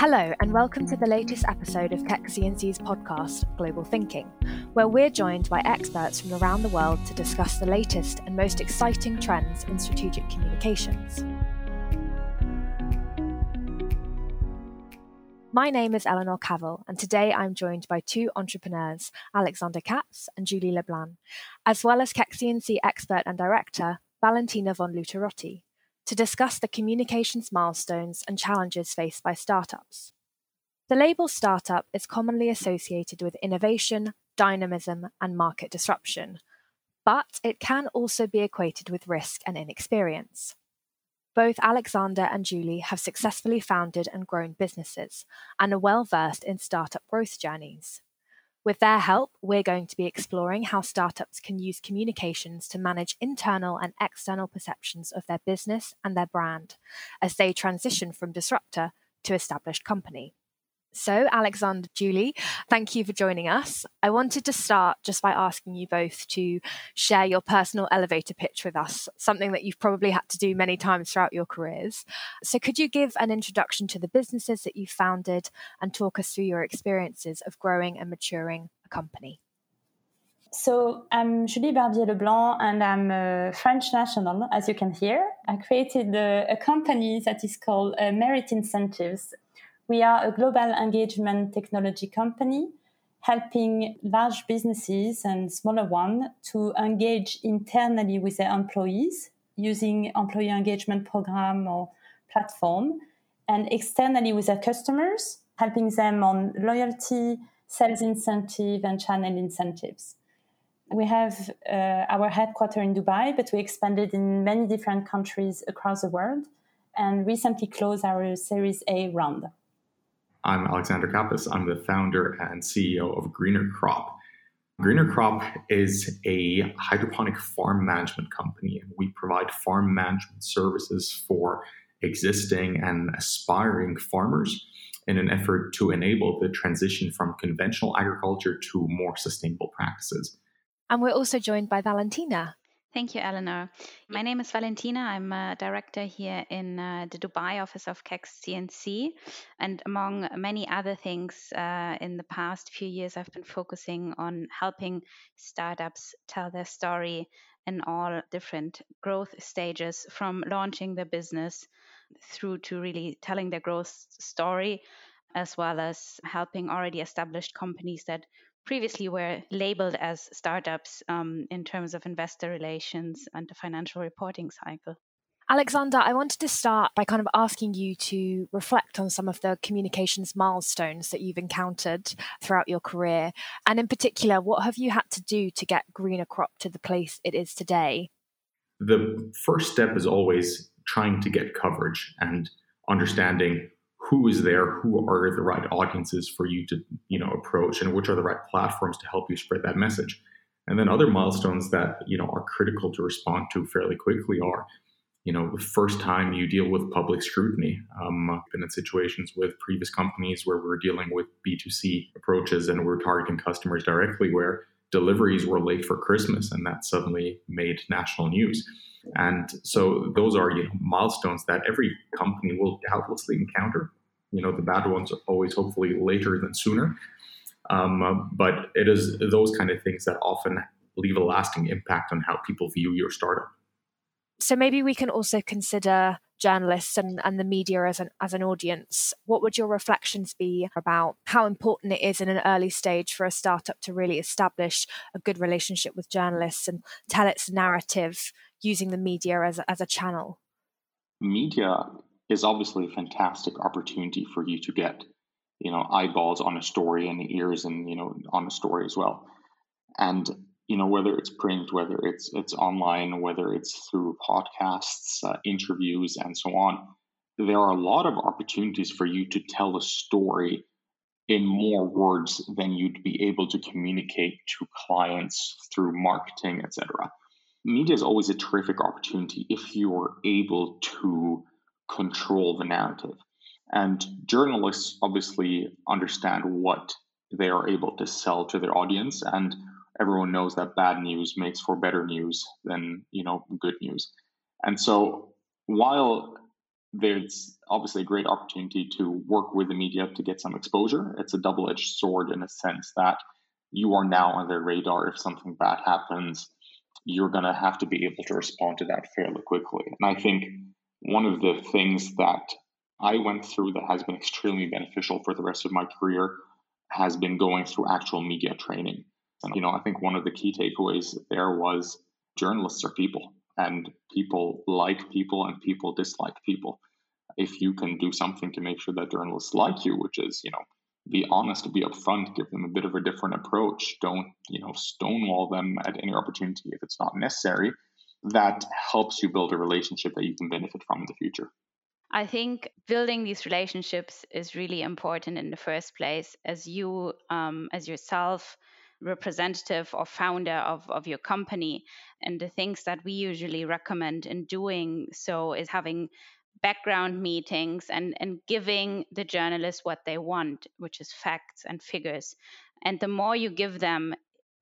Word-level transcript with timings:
Hello, 0.00 0.32
and 0.40 0.50
welcome 0.50 0.86
to 0.86 0.96
the 0.96 1.06
latest 1.06 1.44
episode 1.46 1.92
of 1.92 2.04
Kekst 2.04 2.38
CNC's 2.38 2.78
podcast, 2.78 3.44
Global 3.58 3.84
Thinking, 3.84 4.24
where 4.72 4.88
we're 4.88 5.10
joined 5.10 5.50
by 5.50 5.60
experts 5.66 6.18
from 6.18 6.32
around 6.32 6.62
the 6.62 6.70
world 6.70 7.04
to 7.04 7.12
discuss 7.12 7.58
the 7.58 7.66
latest 7.66 8.20
and 8.24 8.34
most 8.34 8.62
exciting 8.62 9.20
trends 9.20 9.64
in 9.64 9.78
strategic 9.78 10.26
communications. 10.30 11.22
My 15.52 15.68
name 15.68 15.94
is 15.94 16.06
Eleanor 16.06 16.38
Cavill, 16.38 16.80
and 16.88 16.98
today 16.98 17.34
I'm 17.34 17.54
joined 17.54 17.86
by 17.86 18.00
two 18.00 18.30
entrepreneurs, 18.34 19.12
Alexander 19.34 19.82
Kappas 19.82 20.28
and 20.34 20.46
Julie 20.46 20.72
Leblanc, 20.72 21.16
as 21.66 21.84
well 21.84 22.00
as 22.00 22.14
Kekst 22.14 22.40
CNC 22.40 22.78
expert 22.82 23.24
and 23.26 23.36
director, 23.36 23.98
Valentina 24.22 24.72
von 24.72 24.94
Luterotti 24.94 25.60
to 26.06 26.14
discuss 26.14 26.58
the 26.58 26.68
communications 26.68 27.52
milestones 27.52 28.24
and 28.26 28.38
challenges 28.38 28.94
faced 28.94 29.22
by 29.22 29.34
startups. 29.34 30.12
The 30.88 30.96
label 30.96 31.28
startup 31.28 31.86
is 31.92 32.06
commonly 32.06 32.48
associated 32.48 33.22
with 33.22 33.36
innovation, 33.36 34.14
dynamism, 34.36 35.08
and 35.20 35.36
market 35.36 35.70
disruption, 35.70 36.40
but 37.04 37.38
it 37.44 37.60
can 37.60 37.86
also 37.88 38.26
be 38.26 38.40
equated 38.40 38.90
with 38.90 39.06
risk 39.06 39.40
and 39.46 39.56
inexperience. 39.56 40.56
Both 41.34 41.60
Alexander 41.62 42.22
and 42.22 42.44
Julie 42.44 42.80
have 42.80 42.98
successfully 42.98 43.60
founded 43.60 44.08
and 44.12 44.26
grown 44.26 44.56
businesses 44.58 45.24
and 45.60 45.72
are 45.72 45.78
well 45.78 46.04
versed 46.04 46.42
in 46.42 46.58
startup 46.58 47.02
growth 47.08 47.38
journeys. 47.38 48.02
With 48.62 48.78
their 48.78 48.98
help, 48.98 49.30
we're 49.40 49.62
going 49.62 49.86
to 49.86 49.96
be 49.96 50.04
exploring 50.04 50.64
how 50.64 50.82
startups 50.82 51.40
can 51.40 51.58
use 51.58 51.80
communications 51.80 52.68
to 52.68 52.78
manage 52.78 53.16
internal 53.18 53.78
and 53.78 53.94
external 53.98 54.48
perceptions 54.48 55.12
of 55.12 55.24
their 55.26 55.38
business 55.46 55.94
and 56.04 56.14
their 56.14 56.26
brand 56.26 56.76
as 57.22 57.36
they 57.36 57.54
transition 57.54 58.12
from 58.12 58.32
disruptor 58.32 58.92
to 59.24 59.34
established 59.34 59.84
company. 59.84 60.34
So, 60.92 61.28
Alexander, 61.30 61.88
Julie, 61.94 62.34
thank 62.68 62.96
you 62.96 63.04
for 63.04 63.12
joining 63.12 63.48
us. 63.48 63.86
I 64.02 64.10
wanted 64.10 64.44
to 64.46 64.52
start 64.52 64.98
just 65.04 65.22
by 65.22 65.30
asking 65.30 65.76
you 65.76 65.86
both 65.86 66.26
to 66.28 66.60
share 66.94 67.24
your 67.24 67.40
personal 67.40 67.86
elevator 67.92 68.34
pitch 68.34 68.64
with 68.64 68.74
us, 68.74 69.08
something 69.16 69.52
that 69.52 69.62
you've 69.62 69.78
probably 69.78 70.10
had 70.10 70.28
to 70.30 70.38
do 70.38 70.54
many 70.56 70.76
times 70.76 71.12
throughout 71.12 71.32
your 71.32 71.46
careers. 71.46 72.04
So, 72.42 72.58
could 72.58 72.78
you 72.78 72.88
give 72.88 73.12
an 73.20 73.30
introduction 73.30 73.86
to 73.88 74.00
the 74.00 74.08
businesses 74.08 74.62
that 74.62 74.76
you've 74.76 74.90
founded 74.90 75.50
and 75.80 75.94
talk 75.94 76.18
us 76.18 76.34
through 76.34 76.44
your 76.44 76.62
experiences 76.62 77.40
of 77.46 77.58
growing 77.60 77.98
and 77.98 78.10
maturing 78.10 78.70
a 78.84 78.88
company? 78.88 79.40
So, 80.52 81.04
I'm 81.12 81.46
Julie 81.46 81.70
Barbier 81.70 82.06
Leblanc 82.06 82.56
and 82.60 82.82
I'm 82.82 83.12
a 83.12 83.52
French 83.52 83.92
national, 83.92 84.48
as 84.50 84.66
you 84.66 84.74
can 84.74 84.90
hear. 84.90 85.24
I 85.46 85.54
created 85.56 86.12
a, 86.16 86.46
a 86.50 86.56
company 86.56 87.22
that 87.24 87.44
is 87.44 87.56
called 87.56 87.94
uh, 88.00 88.10
Merit 88.10 88.50
Incentives 88.50 89.32
we 89.90 90.04
are 90.04 90.24
a 90.24 90.30
global 90.30 90.70
engagement 90.80 91.52
technology 91.52 92.06
company 92.06 92.68
helping 93.22 93.96
large 94.04 94.46
businesses 94.46 95.22
and 95.24 95.52
smaller 95.52 95.84
ones 95.84 96.26
to 96.42 96.72
engage 96.78 97.40
internally 97.42 98.16
with 98.20 98.36
their 98.36 98.52
employees 98.52 99.30
using 99.56 100.12
employee 100.14 100.48
engagement 100.48 101.04
program 101.04 101.66
or 101.66 101.90
platform 102.32 103.00
and 103.48 103.66
externally 103.72 104.32
with 104.32 104.46
their 104.46 104.62
customers 104.68 105.38
helping 105.56 105.88
them 105.90 106.22
on 106.22 106.54
loyalty 106.56 107.36
sales 107.66 108.00
incentive 108.00 108.84
and 108.84 109.00
channel 109.00 109.36
incentives. 109.36 110.14
We 110.94 111.04
have 111.06 111.50
uh, 111.68 112.06
our 112.14 112.28
headquarters 112.28 112.84
in 112.84 112.94
dubai 112.94 113.36
but 113.36 113.50
we 113.52 113.58
expanded 113.58 114.14
in 114.14 114.44
many 114.44 114.68
different 114.68 115.08
countries 115.08 115.64
across 115.66 116.02
the 116.02 116.08
world 116.08 116.46
and 116.96 117.26
recently 117.26 117.66
closed 117.66 118.04
our 118.04 118.36
series 118.36 118.84
a 118.86 119.08
round 119.08 119.46
I'm 120.44 120.66
Alexander 120.66 121.06
Kappas. 121.06 121.46
I'm 121.50 121.66
the 121.66 121.76
founder 121.76 122.32
and 122.40 122.62
CEO 122.62 123.16
of 123.16 123.32
Greener 123.32 123.68
Crop. 123.68 124.16
Greener 124.80 125.06
Crop 125.12 125.42
is 125.68 126.18
a 126.24 126.62
hydroponic 126.78 127.38
farm 127.38 127.84
management 127.84 128.30
company, 128.34 128.82
we 128.96 129.12
provide 129.14 129.50
farm 129.50 129.92
management 129.94 130.42
services 130.42 131.12
for 131.28 131.62
existing 132.00 132.80
and 132.82 133.10
aspiring 133.18 133.98
farmers 133.98 134.66
in 135.06 135.18
an 135.18 135.28
effort 135.28 135.74
to 135.74 135.90
enable 135.90 136.40
the 136.40 136.48
transition 136.48 137.12
from 137.12 137.34
conventional 137.38 137.94
agriculture 137.98 138.58
to 138.72 138.86
more 138.88 139.16
sustainable 139.18 139.68
practices. 139.76 140.38
And 140.88 141.02
we're 141.02 141.10
also 141.10 141.38
joined 141.38 141.68
by 141.68 141.82
Valentina, 141.82 142.56
Thank 142.92 143.14
you, 143.14 143.20
Eleanor. 143.20 143.70
My 144.08 144.22
name 144.22 144.40
is 144.40 144.50
Valentina. 144.50 144.98
I'm 144.98 145.32
a 145.32 145.54
director 145.56 146.02
here 146.04 146.44
in 146.50 146.76
uh, 146.76 147.06
the 147.08 147.18
Dubai 147.18 147.62
office 147.62 147.86
of 147.86 148.02
Kekst 148.02 148.42
CNC. 148.42 149.10
And 149.60 149.80
among 149.86 150.28
many 150.34 150.68
other 150.68 150.96
things, 150.96 151.52
uh, 151.54 151.96
in 152.00 152.16
the 152.16 152.24
past 152.24 152.70
few 152.70 152.88
years, 152.88 153.16
I've 153.16 153.30
been 153.30 153.44
focusing 153.44 154.14
on 154.18 154.48
helping 154.50 155.02
startups 155.36 156.16
tell 156.26 156.50
their 156.50 156.64
story 156.64 157.28
in 157.64 157.80
all 157.82 158.22
different 158.32 158.82
growth 159.00 159.40
stages, 159.40 160.04
from 160.10 160.42
launching 160.48 160.96
their 160.96 161.04
business 161.04 161.68
through 162.32 162.58
to 162.58 162.80
really 162.80 163.16
telling 163.22 163.50
their 163.50 163.60
growth 163.60 164.06
story, 164.18 164.82
as 165.36 165.56
well 165.56 165.78
as 165.78 166.18
helping 166.24 166.68
already 166.68 167.00
established 167.00 167.54
companies 167.54 168.02
that 168.08 168.26
previously 168.64 169.08
were 169.08 169.42
labeled 169.50 169.96
as 169.96 170.28
startups 170.32 171.02
um, 171.08 171.46
in 171.50 171.64
terms 171.64 171.94
of 171.94 172.06
investor 172.06 172.50
relations 172.50 173.26
and 173.34 173.48
the 173.48 173.54
financial 173.54 174.02
reporting 174.02 174.50
cycle. 174.50 174.96
Alexander, 175.50 175.98
I 175.98 176.12
wanted 176.12 176.38
to 176.38 176.48
start 176.48 176.92
by 176.94 177.04
kind 177.04 177.18
of 177.18 177.26
asking 177.34 177.74
you 177.74 177.96
to 177.96 178.48
reflect 178.52 179.00
on 179.00 179.10
some 179.10 179.28
of 179.28 179.40
the 179.40 179.58
communications 179.64 180.36
milestones 180.36 181.08
that 181.08 181.22
you've 181.22 181.38
encountered 181.38 182.14
throughout 182.40 182.68
your 182.68 182.78
career. 182.78 183.32
And 183.66 183.80
in 183.80 183.88
particular, 183.88 184.40
what 184.40 184.62
have 184.62 184.76
you 184.76 184.92
had 184.92 185.10
to 185.10 185.20
do 185.20 185.50
to 185.50 185.66
get 185.66 185.92
Greener 185.92 186.24
Crop 186.24 186.52
to 186.60 186.68
the 186.68 186.78
place 186.78 187.18
it 187.24 187.34
is 187.34 187.52
today? 187.52 188.10
The 188.78 189.32
first 189.44 189.72
step 189.72 189.96
is 189.96 190.06
always 190.06 190.70
trying 190.86 191.20
to 191.22 191.30
get 191.30 191.52
coverage 191.52 192.14
and 192.20 192.48
understanding 192.88 193.70
who 194.10 194.26
is 194.26 194.42
there, 194.42 194.72
who 194.72 195.08
are 195.08 195.34
the 195.34 195.40
right 195.40 195.66
audiences 195.70 196.28
for 196.28 196.44
you 196.44 196.66
to 196.66 196.84
you 197.08 197.18
know 197.18 197.30
approach, 197.30 197.80
and 197.80 197.94
which 197.94 198.08
are 198.08 198.16
the 198.16 198.22
right 198.22 198.44
platforms 198.50 198.98
to 198.98 199.06
help 199.08 199.30
you 199.30 199.36
spread 199.36 199.62
that 199.62 199.76
message. 199.76 200.20
And 200.66 200.78
then 200.78 200.88
other 200.88 201.06
milestones 201.06 201.70
that 201.70 202.00
you 202.08 202.18
know 202.18 202.26
are 202.26 202.42
critical 202.42 202.92
to 202.92 203.02
respond 203.02 203.46
to 203.52 203.64
fairly 203.66 203.94
quickly 203.94 204.40
are, 204.40 204.66
you 205.24 205.32
know, 205.32 205.48
the 205.56 205.62
first 205.62 206.00
time 206.00 206.32
you 206.32 206.48
deal 206.48 206.68
with 206.68 206.90
public 206.90 207.22
scrutiny. 207.22 207.80
Um, 208.02 208.30
I've 208.30 208.40
been 208.50 208.64
in 208.64 208.70
situations 208.70 209.34
with 209.36 209.56
previous 209.60 209.90
companies 209.90 210.42
where 210.44 210.58
we 210.58 210.68
are 210.70 210.78
dealing 210.82 211.10
with 211.12 211.26
B2C 211.46 212.08
approaches 212.16 212.68
and 212.68 212.84
we're 212.84 212.98
targeting 212.98 213.38
customers 213.38 213.84
directly 213.84 214.34
where 214.34 214.64
deliveries 214.90 215.46
were 215.46 215.60
late 215.60 215.84
for 215.84 215.96
Christmas 215.96 216.50
and 216.50 216.66
that 216.66 216.84
suddenly 216.84 217.38
made 217.48 217.78
national 217.88 218.28
news. 218.28 218.66
And 219.14 219.48
so 219.62 220.12
those 220.16 220.34
are 220.34 220.50
you 220.50 220.64
know, 220.64 220.70
milestones 220.80 221.44
that 221.46 221.62
every 221.68 221.96
company 222.18 222.58
will 222.58 222.80
doubtlessly 222.90 223.36
encounter 223.36 223.92
you 224.32 224.42
know 224.42 224.54
the 224.54 224.62
bad 224.62 224.86
ones 224.90 225.12
are 225.12 225.18
always 225.26 225.54
hopefully 225.54 225.94
later 226.00 226.38
than 226.40 226.54
sooner 226.54 226.96
um, 227.68 228.02
uh, 228.02 228.14
but 228.32 228.54
it 228.74 228.88
is 228.88 229.18
those 229.30 229.56
kind 229.56 229.70
of 229.70 229.82
things 229.82 230.04
that 230.04 230.16
often 230.22 230.58
leave 230.96 231.16
a 231.16 231.24
lasting 231.24 231.68
impact 231.68 232.12
on 232.12 232.20
how 232.26 232.36
people 232.46 232.68
view 232.70 232.92
your 232.92 233.10
startup 233.10 233.50
so 234.40 234.56
maybe 234.56 234.82
we 234.82 234.94
can 234.94 235.10
also 235.10 235.40
consider 235.40 236.18
journalists 236.40 236.96
and, 236.96 237.20
and 237.22 237.38
the 237.38 237.44
media 237.44 237.86
as 237.86 238.00
an 238.00 238.08
as 238.20 238.34
an 238.34 238.42
audience. 238.42 239.12
What 239.26 239.42
would 239.42 239.58
your 239.58 239.68
reflections 239.68 240.34
be 240.34 240.68
about 240.74 241.16
how 241.26 241.46
important 241.46 241.92
it 241.92 242.00
is 242.00 242.20
in 242.20 242.28
an 242.28 242.40
early 242.44 242.70
stage 242.70 243.12
for 243.12 243.26
a 243.26 243.30
startup 243.30 243.80
to 243.82 243.92
really 243.92 244.18
establish 244.18 244.86
a 245.14 245.18
good 245.18 245.38
relationship 245.38 245.94
with 245.94 246.10
journalists 246.10 246.66
and 246.66 246.82
tell 247.08 247.26
its 247.26 247.50
narrative 247.50 248.32
using 248.62 248.90
the 248.90 248.98
media 248.98 249.42
as 249.42 249.60
as 249.68 249.80
a 249.80 249.86
channel? 249.86 250.40
Media 251.20 251.84
is 252.30 252.44
obviously 252.44 252.86
a 252.86 252.94
fantastic 252.94 253.58
opportunity 253.60 254.24
for 254.32 254.46
you 254.46 254.60
to 254.60 254.72
get 254.72 255.04
you 255.58 255.70
know 255.70 255.86
eyeballs 255.90 256.40
on 256.40 256.56
a 256.56 256.62
story 256.62 257.08
and 257.08 257.30
ears 257.30 257.64
and 257.64 257.88
you 257.88 257.96
know 257.96 258.14
on 258.32 258.46
a 258.46 258.50
story 258.50 258.86
as 258.86 258.96
well. 258.96 259.26
And 259.98 260.28
you 260.70 260.76
know 260.76 260.86
whether 260.86 261.16
it's 261.18 261.30
print 261.30 261.72
whether 261.72 261.98
it's 262.04 262.30
it's 262.32 262.54
online 262.54 263.20
whether 263.20 263.52
it's 263.52 263.88
through 263.90 264.16
podcasts 264.26 265.18
uh, 265.24 265.36
interviews 265.44 266.16
and 266.16 266.38
so 266.38 266.50
on 266.50 266.86
there 267.38 267.58
are 267.58 267.72
a 267.72 267.80
lot 267.80 268.06
of 268.06 268.14
opportunities 268.16 268.90
for 268.90 269.04
you 269.04 269.28
to 269.28 269.40
tell 269.48 269.76
a 269.76 269.82
story 269.82 270.64
in 271.26 271.44
more 271.44 271.88
words 271.88 272.40
than 272.56 272.72
you'd 272.72 273.02
be 273.02 273.26
able 273.28 273.48
to 273.48 273.58
communicate 273.58 274.34
to 274.46 274.66
clients 274.86 275.56
through 275.74 275.90
marketing 275.92 276.62
etc 276.62 277.10
media 277.64 277.94
is 277.94 278.04
always 278.04 278.30
a 278.30 278.34
terrific 278.34 278.80
opportunity 278.80 279.46
if 279.50 279.74
you're 279.74 280.18
able 280.24 280.78
to 280.80 281.42
control 281.94 282.58
the 282.58 282.64
narrative. 282.64 283.16
And 283.72 284.04
journalists 284.24 284.98
obviously 285.02 285.68
understand 285.88 286.44
what 286.44 286.92
they 287.36 287.48
are 287.48 287.68
able 287.68 287.96
to 287.96 288.06
sell 288.06 288.46
to 288.46 288.58
their 288.58 288.76
audience. 288.76 289.22
And 289.24 289.54
everyone 290.00 290.32
knows 290.32 290.56
that 290.56 290.74
bad 290.74 291.00
news 291.02 291.34
makes 291.36 291.60
for 291.60 291.76
better 291.76 292.06
news 292.06 292.44
than, 292.64 293.04
you 293.12 293.22
know, 293.22 293.46
good 293.60 293.74
news. 293.80 294.10
And 294.64 294.78
so 294.80 295.34
while 295.66 296.34
there's 296.92 297.56
obviously 297.68 298.02
a 298.02 298.06
great 298.06 298.26
opportunity 298.26 298.88
to 298.98 299.22
work 299.26 299.54
with 299.54 299.68
the 299.68 299.74
media 299.74 300.08
to 300.16 300.22
get 300.22 300.40
some 300.40 300.54
exposure. 300.54 301.14
It's 301.18 301.34
a 301.34 301.38
double 301.38 301.70
edged 301.70 301.96
sword 301.96 302.30
in 302.30 302.42
a 302.42 302.48
sense 302.48 302.92
that 302.96 303.18
you 303.70 303.94
are 303.94 304.04
now 304.04 304.32
on 304.32 304.48
their 304.48 304.60
radar. 304.60 305.08
If 305.08 305.18
something 305.18 305.54
bad 305.54 305.78
happens, 305.84 306.48
you're 307.04 307.28
going 307.28 307.44
to 307.44 307.52
have 307.52 307.78
to 307.78 307.86
be 307.86 308.04
able 308.04 308.24
to 308.24 308.34
respond 308.34 308.78
to 308.78 308.84
that 308.86 309.08
fairly 309.14 309.40
quickly. 309.46 309.84
And 309.86 310.16
I 310.16 310.20
think 310.20 310.44
one 311.00 311.26
of 311.26 311.40
the 311.40 311.62
things 311.72 312.14
that 312.16 312.42
I 313.00 313.16
went 313.16 313.44
through 313.44 313.72
that 313.72 313.84
has 313.88 314.02
been 314.02 314.16
extremely 314.16 314.66
beneficial 314.66 315.22
for 315.24 315.34
the 315.34 315.42
rest 315.42 315.64
of 315.64 315.72
my 315.72 315.86
career 315.98 316.36
has 316.90 317.16
been 317.16 317.38
going 317.38 317.64
through 317.64 317.90
actual 317.90 318.20
media 318.20 318.54
training. 318.54 319.04
And, 319.42 319.54
you 319.54 319.62
know, 319.62 319.70
I 319.70 319.80
think 319.80 320.02
one 320.02 320.16
of 320.16 320.24
the 320.24 320.30
key 320.30 320.52
takeaways 320.52 321.16
there 321.30 321.56
was 321.56 321.98
journalists 322.36 322.84
are 322.84 322.92
people 322.92 323.32
and 323.56 323.88
people 324.14 324.62
like 324.66 325.10
people 325.10 325.46
and 325.46 325.60
people 325.60 325.94
dislike 325.94 326.34
people. 326.44 326.80
If 327.36 327.60
you 327.60 327.72
can 327.72 327.96
do 327.98 328.12
something 328.12 328.52
to 328.52 328.60
make 328.60 328.80
sure 328.80 328.94
that 328.94 329.10
journalists 329.10 329.54
like 329.54 329.84
you, 329.84 329.96
which 329.96 330.18
is, 330.18 330.42
you 330.44 330.50
know, 330.50 330.64
be 331.08 331.26
honest, 331.30 331.72
be 331.72 331.82
upfront, 331.82 332.34
give 332.36 332.50
them 332.50 332.64
a 332.64 332.68
bit 332.68 332.84
of 332.84 332.94
a 332.94 333.00
different 333.00 333.34
approach. 333.34 333.96
Don't, 334.02 334.26
you 334.48 334.60
know, 334.60 334.72
stonewall 334.74 335.48
them 335.48 335.76
at 335.86 335.96
any 336.02 336.12
opportunity 336.12 336.62
if 336.66 336.82
it's 336.82 337.00
not 337.00 337.16
necessary. 337.16 337.72
That 338.22 338.64
helps 338.92 339.22
you 339.22 339.30
build 339.30 339.52
a 339.52 339.56
relationship 339.56 340.14
that 340.14 340.24
you 340.24 340.34
can 340.34 340.48
benefit 340.48 340.82
from 340.86 341.00
in 341.00 341.06
the 341.06 341.14
future. 341.14 341.50
I 342.12 342.26
think 342.26 342.68
building 342.86 343.24
these 343.24 343.46
relationships 343.46 344.26
is 344.30 344.56
really 344.56 344.82
important 344.82 345.38
in 345.38 345.50
the 345.50 345.56
first 345.56 345.96
place, 345.96 346.36
as 346.44 346.66
you, 346.66 347.12
um, 347.30 347.68
as 347.72 347.86
yourself, 347.86 348.56
representative 349.00 349.88
or 349.94 350.04
founder 350.04 350.56
of, 350.56 350.88
of 350.90 351.06
your 351.06 351.18
company. 351.18 351.84
And 352.22 352.40
the 352.40 352.48
things 352.48 352.82
that 352.84 352.98
we 353.04 353.12
usually 353.12 353.64
recommend 353.64 354.26
in 354.26 354.44
doing 354.44 355.08
so 355.12 355.52
is 355.52 355.68
having 355.68 356.08
background 356.62 357.22
meetings 357.22 357.86
and, 357.88 358.14
and 358.18 358.40
giving 358.46 359.04
the 359.12 359.24
journalists 359.24 359.84
what 359.84 360.00
they 360.04 360.18
want, 360.18 360.66
which 360.78 361.00
is 361.00 361.12
facts 361.12 361.64
and 361.66 361.82
figures. 361.82 362.36
And 362.82 362.98
the 363.00 363.08
more 363.08 363.36
you 363.36 363.50
give 363.50 363.78
them 363.78 364.14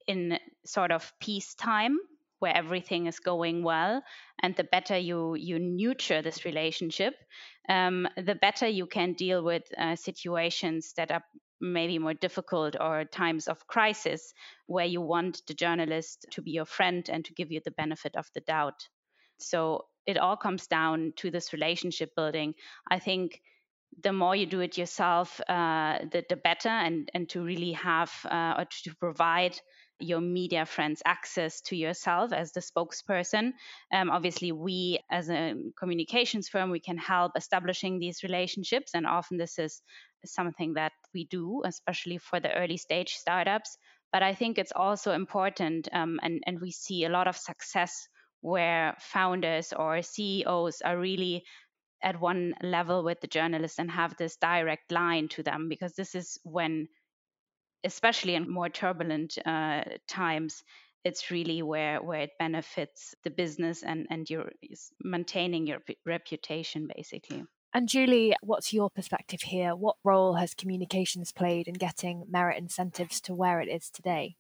in 0.07 0.39
sort 0.65 0.93
of 0.93 1.13
peacetime, 1.21 1.99
where 2.39 2.57
everything 2.57 3.07
is 3.07 3.19
going 3.21 3.63
well, 3.63 4.03
and 4.43 4.55
the 4.55 4.65
better 4.65 4.97
you 4.97 5.35
you 5.35 5.59
nurture 5.59 6.23
this 6.23 6.45
relationship, 6.45 7.15
um, 7.69 8.09
the 8.17 8.35
better 8.35 8.67
you 8.67 8.87
can 8.87 9.15
deal 9.15 9.43
with 9.43 9.63
uh, 9.77 9.97
situations 9.97 10.93
that 10.97 11.11
are 11.11 11.25
maybe 11.61 11.99
more 11.99 12.15
difficult 12.15 12.77
or 12.81 13.05
times 13.05 13.49
of 13.49 13.67
crisis 13.67 14.33
where 14.67 14.87
you 14.87 15.01
want 15.01 15.43
the 15.47 15.55
journalist 15.55 16.27
to 16.31 16.43
be 16.43 16.53
your 16.53 16.65
friend 16.65 17.09
and 17.09 17.25
to 17.25 17.35
give 17.35 17.51
you 17.51 17.61
the 17.65 17.73
benefit 17.73 18.15
of 18.17 18.29
the 18.35 18.41
doubt. 18.41 18.89
So 19.39 19.87
it 20.07 20.19
all 20.19 20.37
comes 20.37 20.67
down 20.67 21.13
to 21.17 21.31
this 21.31 21.53
relationship 21.53 22.15
building. 22.15 22.55
I 22.91 22.99
think 22.99 23.41
the 24.03 24.13
more 24.13 24.37
you 24.37 24.47
do 24.47 24.61
it 24.61 24.79
yourself, 24.79 25.41
uh, 25.49 25.99
the, 26.13 26.25
the 26.29 26.37
better, 26.37 26.69
and, 26.69 27.11
and 27.15 27.29
to 27.31 27.43
really 27.43 27.73
have 27.73 28.13
uh, 28.25 28.55
or 28.59 28.65
to 28.85 28.95
provide 28.97 29.59
your 30.01 30.21
media 30.21 30.65
friends 30.67 31.03
access 31.05 31.61
to 31.63 31.77
yourself 31.77 32.33
as 32.33 32.53
the 32.53 32.61
spokesperson. 32.61 33.53
Um, 33.93 34.11
obviously, 34.11 34.53
we 34.53 35.01
as 35.11 35.29
a 35.29 35.55
communications 35.79 36.49
firm, 36.49 36.71
we 36.71 36.81
can 36.81 36.99
help 36.99 37.33
establishing 37.37 37.99
these 37.99 38.23
relationships, 38.23 38.93
and 38.95 39.07
often 39.07 39.39
this 39.39 39.59
is 39.59 39.83
something 40.25 40.75
that 40.75 40.93
we 41.15 41.25
do, 41.27 41.63
especially 41.65 42.19
for 42.19 42.41
the 42.41 42.53
early 42.55 42.77
stage 42.77 43.15
startups. 43.15 43.77
But 44.13 44.23
I 44.23 44.35
think 44.35 44.59
it's 44.59 44.73
also 44.75 45.13
important, 45.13 45.89
um, 45.93 46.19
and, 46.23 46.43
and 46.47 46.61
we 46.61 46.71
see 46.71 47.05
a 47.05 47.11
lot 47.11 47.29
of 47.29 47.37
success 47.37 48.09
where 48.41 48.95
founders 49.01 49.73
or 49.73 50.01
CEOs 50.03 50.81
are 50.81 50.99
really 50.99 51.45
at 52.03 52.21
one 52.21 52.55
level 52.63 53.03
with 53.03 53.21
the 53.21 53.27
journalists 53.27 53.79
and 53.79 53.91
have 53.91 54.17
this 54.17 54.37
direct 54.37 54.93
line 54.93 55.29
to 55.29 55.43
them 55.43 55.69
because 55.69 55.95
this 55.95 56.15
is 56.15 56.39
when 56.45 56.89
especially 57.85 58.35
in 58.35 58.51
more 58.51 58.69
turbulent 58.69 59.39
uh, 59.47 59.83
times 60.07 60.65
it's 61.05 61.31
really 61.31 61.63
where 61.63 62.03
where 62.03 62.23
it 62.23 62.31
benefits 62.39 63.15
the 63.23 63.31
business 63.31 63.83
and 63.83 64.07
and 64.11 64.29
you're 64.29 64.51
maintaining 65.03 65.67
your 65.67 65.79
reputation 66.05 66.89
basically 66.95 67.45
and 67.75 67.89
Julie, 67.89 68.35
what's 68.43 68.73
your 68.73 68.89
perspective 68.89 69.43
here? 69.43 69.77
What 69.77 69.97
role 70.03 70.35
has 70.35 70.55
communications 70.55 71.33
played 71.33 71.69
in 71.69 71.75
getting 71.75 72.25
merit 72.29 72.57
incentives 72.59 73.21
to 73.23 73.35
where 73.35 73.61
it 73.61 73.69
is 73.69 73.91
today? 73.91 74.37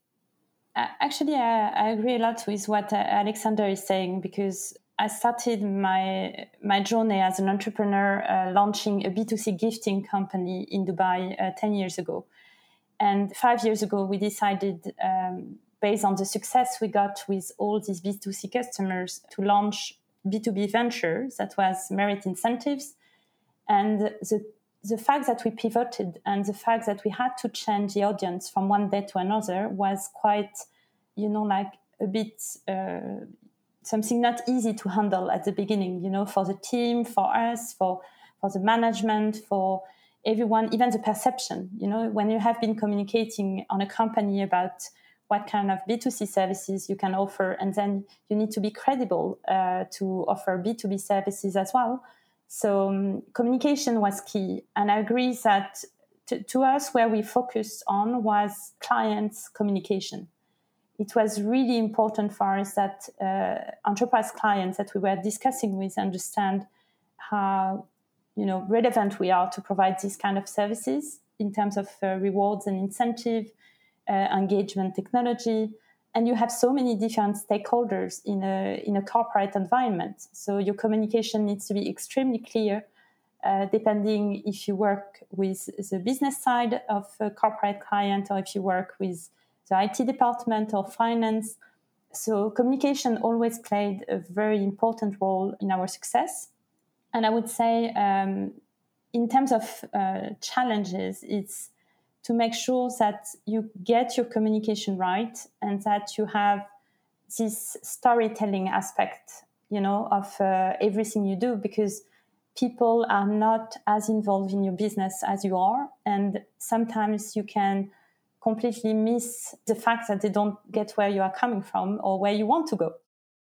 Actually, 0.75 1.35
I, 1.35 1.69
I, 1.69 1.89
agree 1.91 2.15
a 2.15 2.19
lot 2.19 2.45
with 2.47 2.69
what 2.69 2.93
uh, 2.93 2.97
Alexander 2.97 3.67
is 3.67 3.85
saying 3.85 4.21
because 4.21 4.77
I 4.99 5.09
started 5.09 5.63
my 5.63 6.47
my 6.63 6.81
journey 6.81 7.21
as 7.21 7.41
an 7.41 7.49
entrepreneur 7.49 8.23
uh, 8.23 8.53
launching 8.53 9.05
a 9.05 9.11
B2C 9.11 9.59
gifting 9.59 10.05
company 10.05 10.67
in 10.71 10.87
Dubai 10.87 11.35
uh, 11.41 11.51
10 11.59 11.75
years 11.75 11.99
ago. 11.99 12.27
And 13.01 13.35
five 13.37 13.65
years 13.65 13.83
ago, 13.83 14.05
we 14.05 14.19
decided, 14.19 14.93
um, 15.03 15.57
based 15.81 16.05
on 16.05 16.17
the 16.17 16.25
success 16.25 16.79
we 16.81 16.89
got 16.89 17.21
with 17.29 17.53
all 17.59 17.81
these 17.81 18.01
B2C 18.01 18.53
customers, 18.53 19.23
to 19.31 19.43
launch 19.43 19.99
B2B 20.27 20.73
ventures 20.73 21.37
that 21.37 21.55
was 21.57 21.91
merit 21.91 22.27
incentives. 22.27 22.95
And 23.69 24.01
the 24.01 24.45
the 24.85 24.97
fact 24.97 25.27
that 25.27 25.43
we 25.45 25.51
pivoted 25.51 26.21
and 26.25 26.45
the 26.45 26.53
fact 26.53 26.87
that 26.87 27.03
we 27.05 27.11
had 27.11 27.37
to 27.39 27.49
change 27.49 27.95
the 27.95 28.05
audience 28.05 28.49
from 28.49 28.69
one 28.69 28.89
day 28.89 29.05
to 29.11 29.19
another 29.19 29.69
was 29.69 30.09
quite, 30.15 30.57
you 31.17 31.29
know, 31.29 31.43
like 31.43 31.73
a 32.01 32.07
bit 32.07 32.41
uh, 32.69 33.25
something 33.83 34.21
not 34.21 34.41
easy 34.47 34.73
to 34.75 34.89
handle 34.89 35.31
at 35.31 35.45
the 35.45 35.53
beginning. 35.53 36.03
You 36.03 36.11
know, 36.11 36.27
for 36.27 36.45
the 36.45 36.55
team, 36.55 37.05
for 37.05 37.35
us, 37.35 37.73
for 37.73 38.01
for 38.41 38.51
the 38.51 38.61
management, 38.61 39.37
for 39.49 39.83
everyone, 40.25 40.73
even 40.73 40.91
the 40.91 40.99
perception. 40.99 41.71
You 41.79 41.89
know, 41.89 42.09
when 42.09 42.31
you 42.31 42.39
have 42.39 42.61
been 42.61 42.75
communicating 42.77 43.65
on 43.71 43.81
a 43.81 43.87
company 43.87 44.43
about 44.43 44.83
what 45.29 45.47
kind 45.47 45.71
of 45.71 45.79
B2C 45.89 46.27
services 46.27 46.89
you 46.89 46.97
can 46.97 47.15
offer, 47.15 47.53
and 47.53 47.75
then 47.75 48.05
you 48.29 48.37
need 48.37 48.51
to 48.53 48.61
be 48.61 48.71
credible 48.71 49.39
uh, 49.47 49.85
to 49.93 50.25
offer 50.27 50.63
B2B 50.65 51.01
services 51.01 51.55
as 51.57 51.71
well 51.75 52.03
so 52.49 52.89
um, 52.89 53.23
communication 53.35 54.01
was 54.01 54.23
key. 54.23 54.65
And 54.75 54.91
I 54.91 54.99
agree 54.99 55.35
that 55.45 55.85
to, 56.27 56.43
to 56.43 56.63
us, 56.63 56.93
where 56.93 57.09
we 57.09 57.23
focused 57.23 57.85
on 57.87 58.23
was 58.23 58.73
clients' 58.81 59.49
communication. 59.49 60.29
It 60.99 61.15
was 61.15 61.41
really 61.41 61.79
important 61.79 62.33
for 62.33 62.59
us 62.59 62.75
that 62.75 63.09
uh, 63.21 63.71
enterprise 63.89 64.31
clients 64.33 64.79
that 64.79 64.93
we 64.95 65.01
were 65.01 65.17
discussing 65.23 65.77
with 65.77 65.97
understand 65.97 66.67
how 67.17 67.87
you 68.39 68.47
know 68.47 68.65
relevant 68.69 69.19
we 69.19 69.31
are 69.33 69.51
to 69.51 69.61
provide 69.61 69.97
these 70.01 70.17
kind 70.17 70.39
of 70.39 70.49
services 70.49 71.21
in 71.41 71.53
terms 71.53 71.77
of 71.77 71.89
uh, 72.03 72.15
rewards 72.17 72.67
and 72.67 72.77
incentive, 72.79 73.51
uh, 74.09 74.13
engagement 74.13 74.95
technology, 74.95 75.71
and 76.15 76.27
you 76.29 76.35
have 76.35 76.51
so 76.51 76.73
many 76.73 76.95
different 76.95 77.37
stakeholders 77.37 78.21
in 78.25 78.43
a 78.45 78.83
in 78.87 78.97
a 78.97 79.03
corporate 79.03 79.57
environment. 79.57 80.17
So 80.33 80.59
your 80.59 80.75
communication 80.75 81.45
needs 81.47 81.67
to 81.67 81.75
be 81.75 81.89
extremely 81.89 82.39
clear, 82.39 82.85
uh, 83.45 83.67
depending 83.67 84.43
if 84.47 84.69
you 84.69 84.77
work 84.77 85.25
with 85.31 85.69
the 85.91 85.99
business 85.99 86.41
side 86.41 86.81
of 86.89 87.07
a 87.19 87.31
corporate 87.31 87.81
client 87.81 88.29
or 88.31 88.39
if 88.39 88.55
you 88.55 88.63
work 88.63 88.95
with 89.01 89.31
the 89.69 89.83
IT 89.83 90.07
department 90.07 90.73
or 90.75 90.87
finance. 90.87 91.57
So 92.13 92.51
communication 92.51 93.19
always 93.19 93.59
played 93.59 94.05
a 94.09 94.19
very 94.19 94.63
important 94.63 95.17
role 95.21 95.55
in 95.61 95.71
our 95.71 95.89
success. 95.89 96.49
And 97.13 97.25
I 97.27 97.31
would 97.31 97.49
say, 97.49 97.91
um, 97.91 98.53
in 99.13 99.29
terms 99.29 99.53
of 99.53 99.85
uh, 99.95 100.31
challenges, 100.41 101.25
it's 101.27 101.71
to 102.25 102.35
make 102.35 102.55
sure 102.55 102.91
that 102.99 103.27
you 103.47 103.71
get 103.83 104.17
your 104.17 104.27
communication 104.27 104.99
right 104.99 105.39
and 105.63 105.83
that 105.83 106.19
you 106.19 106.27
have 106.27 106.67
this 107.39 107.77
storytelling 107.83 108.69
aspect 108.69 109.45
you 109.71 109.81
know 109.81 110.09
of 110.11 110.41
uh, 110.41 110.73
everything 110.81 111.27
you 111.27 111.37
do 111.37 111.55
because 111.57 112.03
people 112.59 113.07
are 113.09 113.27
not 113.27 113.77
as 113.87 114.09
involved 114.09 114.53
in 114.53 114.65
your 114.65 114.73
business 114.73 115.23
as 115.27 115.45
you 115.45 115.57
are. 115.57 115.89
And 116.05 116.41
sometimes 116.59 117.37
you 117.37 117.45
can 117.45 117.91
completely 118.43 118.95
miss 118.95 119.55
the 119.67 119.75
fact 119.75 120.09
that 120.09 120.23
they 120.23 120.29
don't 120.29 120.57
get 120.73 120.93
where 120.93 121.09
you 121.09 121.23
are 121.23 121.33
coming 121.33 121.63
from 121.63 122.01
or 122.03 122.19
where 122.19 122.33
you 122.33 122.47
want 122.47 122.69
to 122.69 122.77
go 122.77 122.95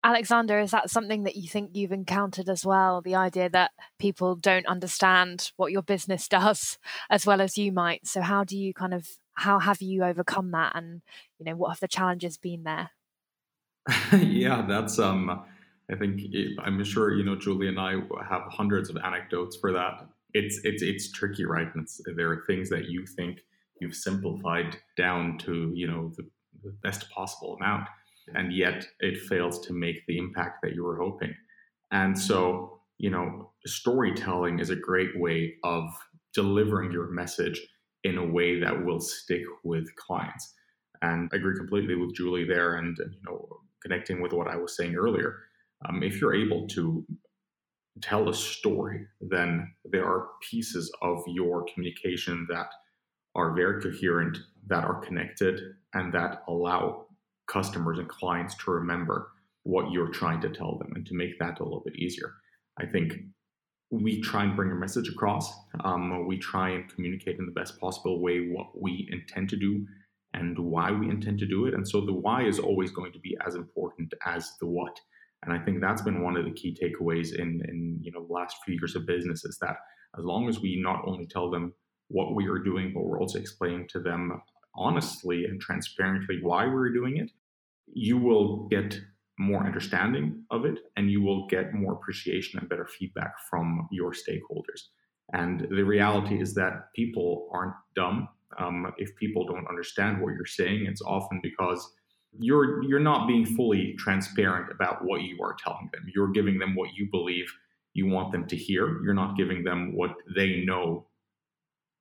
Alexander, 0.06 0.60
is 0.60 0.70
that 0.70 0.88
something 0.88 1.24
that 1.24 1.34
you 1.34 1.48
think 1.48 1.70
you've 1.72 1.90
encountered 1.90 2.48
as 2.48 2.64
well? 2.64 3.00
The 3.00 3.16
idea 3.16 3.50
that 3.50 3.72
people 3.98 4.36
don't 4.36 4.66
understand 4.66 5.50
what 5.56 5.72
your 5.72 5.82
business 5.82 6.28
does 6.38 6.78
as 7.10 7.26
well 7.26 7.40
as 7.40 7.58
you 7.58 7.72
might. 7.72 8.06
So, 8.06 8.20
how 8.20 8.44
do 8.44 8.56
you 8.56 8.72
kind 8.72 8.94
of 8.94 9.08
how 9.34 9.58
have 9.58 9.82
you 9.82 10.04
overcome 10.04 10.52
that, 10.52 10.76
and 10.76 11.02
you 11.40 11.44
know 11.44 11.56
what 11.56 11.70
have 11.70 11.80
the 11.80 11.88
challenges 11.88 12.38
been 12.38 12.62
there? 12.62 12.90
yeah, 14.16 14.64
that's 14.68 15.00
um. 15.00 15.44
I 15.90 15.94
think 15.96 16.20
it, 16.20 16.56
I'm 16.62 16.82
sure 16.84 17.12
you 17.12 17.24
know 17.24 17.36
Julie 17.36 17.68
and 17.68 17.80
I 17.80 17.94
have 18.28 18.42
hundreds 18.48 18.88
of 18.90 18.96
anecdotes 18.96 19.56
for 19.56 19.72
that. 19.72 20.06
It's 20.34 20.60
it's 20.62 20.82
it's 20.82 21.10
tricky, 21.10 21.44
right? 21.44 21.68
And 21.74 21.88
there 22.14 22.30
are 22.30 22.44
things 22.46 22.68
that 22.70 22.84
you 22.84 23.06
think 23.06 23.40
you've 23.80 23.96
simplified 23.96 24.76
down 24.96 25.38
to 25.38 25.72
you 25.74 25.88
know 25.88 26.12
the, 26.16 26.28
the 26.62 26.76
best 26.84 27.10
possible 27.10 27.56
amount 27.56 27.88
and 28.34 28.52
yet 28.52 28.86
it 29.00 29.18
fails 29.22 29.60
to 29.66 29.72
make 29.72 30.06
the 30.06 30.18
impact 30.18 30.60
that 30.62 30.74
you 30.74 30.84
were 30.84 30.98
hoping. 30.98 31.34
And 31.90 32.18
so 32.18 32.76
you 32.98 33.10
know, 33.10 33.52
storytelling 33.66 34.58
is 34.58 34.70
a 34.70 34.76
great 34.76 35.18
way 35.18 35.54
of 35.64 35.84
delivering 36.34 36.92
your 36.92 37.08
message 37.10 37.60
in 38.04 38.18
a 38.18 38.24
way 38.24 38.60
that 38.60 38.84
will 38.84 39.00
stick 39.00 39.42
with 39.64 39.94
clients. 39.96 40.54
And 41.02 41.28
I 41.32 41.36
agree 41.36 41.56
completely 41.56 41.94
with 41.94 42.14
Julie 42.14 42.46
there, 42.46 42.76
and, 42.76 42.96
you 42.98 43.20
know, 43.24 43.48
connecting 43.82 44.22
with 44.22 44.32
what 44.32 44.48
I 44.48 44.56
was 44.56 44.76
saying 44.76 44.94
earlier. 44.94 45.36
Um, 45.86 46.02
if 46.02 46.20
you're 46.20 46.34
able 46.34 46.66
to 46.68 47.04
tell 48.00 48.28
a 48.28 48.34
story, 48.34 49.06
then 49.20 49.72
there 49.84 50.06
are 50.06 50.28
pieces 50.50 50.90
of 51.02 51.22
your 51.26 51.66
communication 51.72 52.46
that 52.50 52.68
are 53.34 53.54
very 53.54 53.82
coherent, 53.82 54.38
that 54.68 54.84
are 54.84 55.00
connected, 55.00 55.60
and 55.92 56.12
that 56.14 56.42
allow 56.48 57.05
customers 57.46 57.98
and 57.98 58.08
clients 58.08 58.54
to 58.56 58.70
remember 58.70 59.30
what 59.62 59.90
you're 59.90 60.10
trying 60.10 60.40
to 60.40 60.48
tell 60.48 60.78
them 60.78 60.92
and 60.94 61.06
to 61.06 61.14
make 61.14 61.38
that 61.38 61.60
a 61.60 61.64
little 61.64 61.82
bit 61.84 61.96
easier. 61.96 62.34
I 62.78 62.86
think 62.86 63.14
we 63.90 64.20
try 64.20 64.44
and 64.44 64.56
bring 64.56 64.70
a 64.70 64.74
message 64.74 65.08
across. 65.08 65.52
Um, 65.84 66.26
we 66.26 66.38
try 66.38 66.70
and 66.70 66.92
communicate 66.92 67.38
in 67.38 67.46
the 67.46 67.52
best 67.52 67.78
possible 67.80 68.20
way 68.20 68.48
what 68.50 68.80
we 68.80 69.08
intend 69.10 69.48
to 69.50 69.56
do 69.56 69.86
and 70.34 70.58
why 70.58 70.90
we 70.90 71.08
intend 71.08 71.38
to 71.38 71.46
do 71.46 71.66
it. 71.66 71.74
And 71.74 71.88
so 71.88 72.00
the 72.00 72.12
why 72.12 72.44
is 72.44 72.58
always 72.58 72.90
going 72.90 73.12
to 73.12 73.18
be 73.18 73.36
as 73.46 73.54
important 73.54 74.12
as 74.24 74.52
the 74.60 74.66
what. 74.66 75.00
And 75.42 75.52
I 75.52 75.64
think 75.64 75.80
that's 75.80 76.02
been 76.02 76.22
one 76.22 76.36
of 76.36 76.44
the 76.44 76.52
key 76.52 76.76
takeaways 76.80 77.34
in, 77.34 77.62
in 77.68 77.98
you 78.02 78.12
know 78.12 78.26
the 78.26 78.32
last 78.32 78.56
few 78.64 78.74
years 78.74 78.96
of 78.96 79.06
business 79.06 79.44
is 79.44 79.58
that 79.60 79.76
as 80.18 80.24
long 80.24 80.48
as 80.48 80.60
we 80.60 80.80
not 80.80 81.02
only 81.06 81.26
tell 81.26 81.50
them 81.50 81.72
what 82.08 82.34
we 82.34 82.48
are 82.48 82.58
doing, 82.58 82.92
but 82.94 83.04
we're 83.04 83.20
also 83.20 83.38
explaining 83.38 83.86
to 83.88 84.00
them 84.00 84.40
honestly 84.76 85.44
and 85.44 85.60
transparently 85.60 86.38
why 86.42 86.66
we're 86.66 86.92
doing 86.92 87.16
it, 87.16 87.30
you 87.92 88.18
will 88.18 88.68
get 88.68 88.98
more 89.38 89.64
understanding 89.64 90.42
of 90.50 90.64
it 90.64 90.78
and 90.96 91.10
you 91.10 91.22
will 91.22 91.46
get 91.48 91.74
more 91.74 91.92
appreciation 91.94 92.58
and 92.58 92.68
better 92.68 92.86
feedback 92.86 93.34
from 93.50 93.86
your 93.90 94.12
stakeholders. 94.12 94.88
And 95.32 95.66
the 95.70 95.84
reality 95.84 96.40
is 96.40 96.54
that 96.54 96.92
people 96.94 97.48
aren't 97.52 97.74
dumb. 97.94 98.28
Um, 98.58 98.92
if 98.96 99.14
people 99.16 99.44
don't 99.44 99.68
understand 99.68 100.20
what 100.20 100.34
you're 100.34 100.46
saying, 100.46 100.86
it's 100.86 101.02
often 101.02 101.40
because 101.42 101.92
you're 102.38 102.82
you're 102.82 103.00
not 103.00 103.26
being 103.26 103.44
fully 103.44 103.94
transparent 103.98 104.70
about 104.70 105.04
what 105.04 105.22
you 105.22 105.38
are 105.42 105.56
telling 105.62 105.88
them. 105.92 106.04
You're 106.14 106.30
giving 106.30 106.58
them 106.58 106.74
what 106.74 106.90
you 106.94 107.08
believe 107.10 107.52
you 107.94 108.06
want 108.06 108.30
them 108.30 108.46
to 108.46 108.56
hear. 108.56 109.02
You're 109.02 109.14
not 109.14 109.36
giving 109.36 109.64
them 109.64 109.96
what 109.96 110.14
they 110.34 110.64
know 110.64 111.06